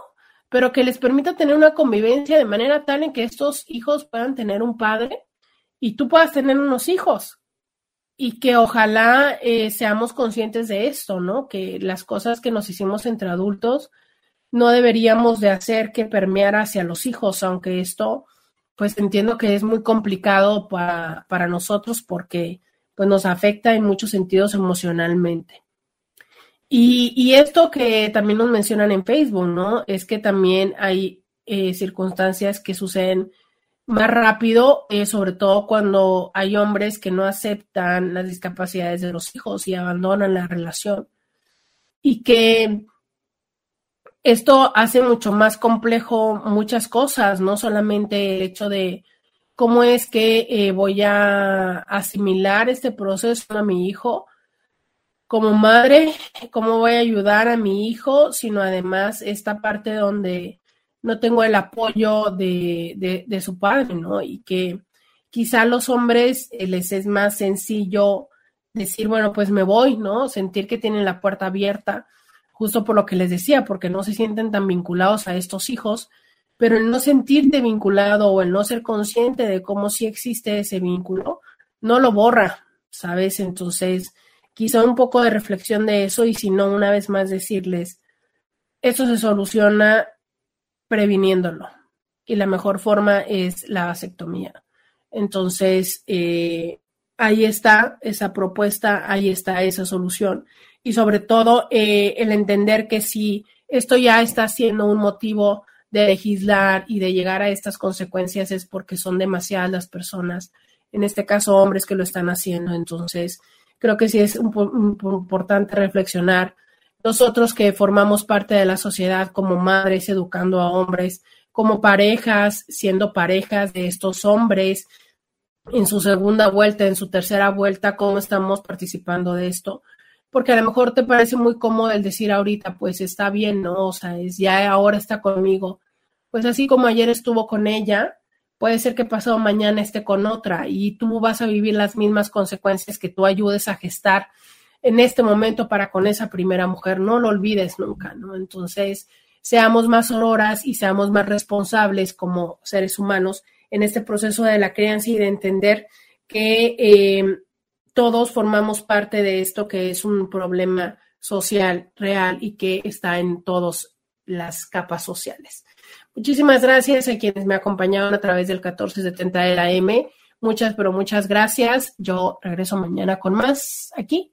[0.49, 4.37] Pero que les permita tener una convivencia de manera tal en que estos hijos puedan
[4.37, 5.25] tener un padre
[5.81, 7.41] y tú puedas tener unos hijos.
[8.17, 11.49] Y que ojalá eh, seamos conscientes de esto, ¿no?
[11.49, 13.91] Que las cosas que nos hicimos entre adultos
[14.51, 18.25] no deberíamos de hacer que permeara hacia los hijos, aunque esto,
[18.75, 22.63] pues entiendo que es muy complicado para, para nosotros porque
[22.95, 25.67] pues nos afecta en muchos sentidos emocionalmente.
[26.69, 29.85] Y, esto que también nos mencionan en Facebook, ¿no?
[29.87, 33.31] Es que también hay eh, circunstancias que suceden
[33.87, 39.35] más rápido, eh, sobre todo cuando hay hombres que no aceptan las discapacidades de los
[39.35, 41.09] hijos y abandonan la relación.
[42.03, 42.87] Y que
[44.23, 49.05] esto hace mucho más complejo muchas cosas, no solamente el hecho de
[49.55, 54.27] cómo es que eh, voy a asimilar este proceso a mi hijo
[55.29, 56.13] como madre,
[56.51, 60.61] cómo voy a ayudar a mi hijo, sino además esta parte donde
[61.07, 64.21] no tengo el apoyo de, de, su padre, ¿no?
[64.23, 64.81] Y que
[65.31, 68.29] quizá a los hombres eh, les es más sencillo
[68.73, 70.29] decir, bueno, pues me voy, ¿no?
[70.29, 72.09] Sentir que tienen la puerta abierta,
[72.51, 76.11] justo por lo que les decía, porque no se sienten tan vinculados a estos hijos,
[76.57, 80.81] pero el no sentirte vinculado o el no ser consciente de cómo sí existe ese
[80.81, 81.41] vínculo,
[81.81, 83.39] no lo borra, ¿sabes?
[83.39, 84.13] Entonces,
[84.55, 88.01] quizá un poco de reflexión de eso y si no, una vez más decirles,
[88.83, 90.09] eso se soluciona
[90.89, 91.69] previniéndolo
[92.25, 94.65] y la mejor forma es la vasectomía.
[95.11, 96.81] Entonces, eh,
[97.17, 100.47] ahí está esa propuesta, ahí está esa solución
[100.83, 106.07] y sobre todo eh, el entender que si esto ya está siendo un motivo de
[106.07, 110.53] legislar y de llegar a estas consecuencias es porque son demasiadas las personas,
[110.93, 112.75] en este caso hombres que lo están haciendo.
[112.75, 113.41] Entonces,
[113.79, 116.55] creo que sí es importante reflexionar.
[117.07, 121.23] Nosotros que formamos parte de la sociedad como madres educando a hombres,
[121.53, 124.89] como parejas, siendo parejas de estos hombres,
[125.73, 129.85] en su segunda vuelta, en su tercera vuelta, cómo estamos participando de esto.
[130.31, 133.87] Porque a lo mejor te parece muy cómodo el decir ahorita, pues está bien, ¿no?
[133.87, 135.79] O sea, ya ahora está conmigo
[136.37, 138.19] pues así como ayer estuvo con ella,
[138.59, 142.29] puede ser que pasado mañana esté con otra y tú vas a vivir las mismas
[142.29, 144.29] consecuencias que tú ayudes a gestar
[144.87, 147.01] en este momento para con esa primera mujer.
[147.01, 148.37] No lo olvides nunca, ¿no?
[148.37, 149.09] Entonces,
[149.43, 154.73] seamos más auroras y seamos más responsables como seres humanos en este proceso de la
[154.73, 155.89] crianza y de entender
[156.29, 157.39] que eh,
[157.95, 163.43] todos formamos parte de esto que es un problema social real y que está en
[163.43, 165.65] todas las capas sociales.
[166.15, 170.09] Muchísimas gracias a quienes me acompañaron a través del 1470 de la M.
[170.41, 171.93] Muchas, pero muchas gracias.
[171.99, 174.33] Yo regreso mañana con más aquí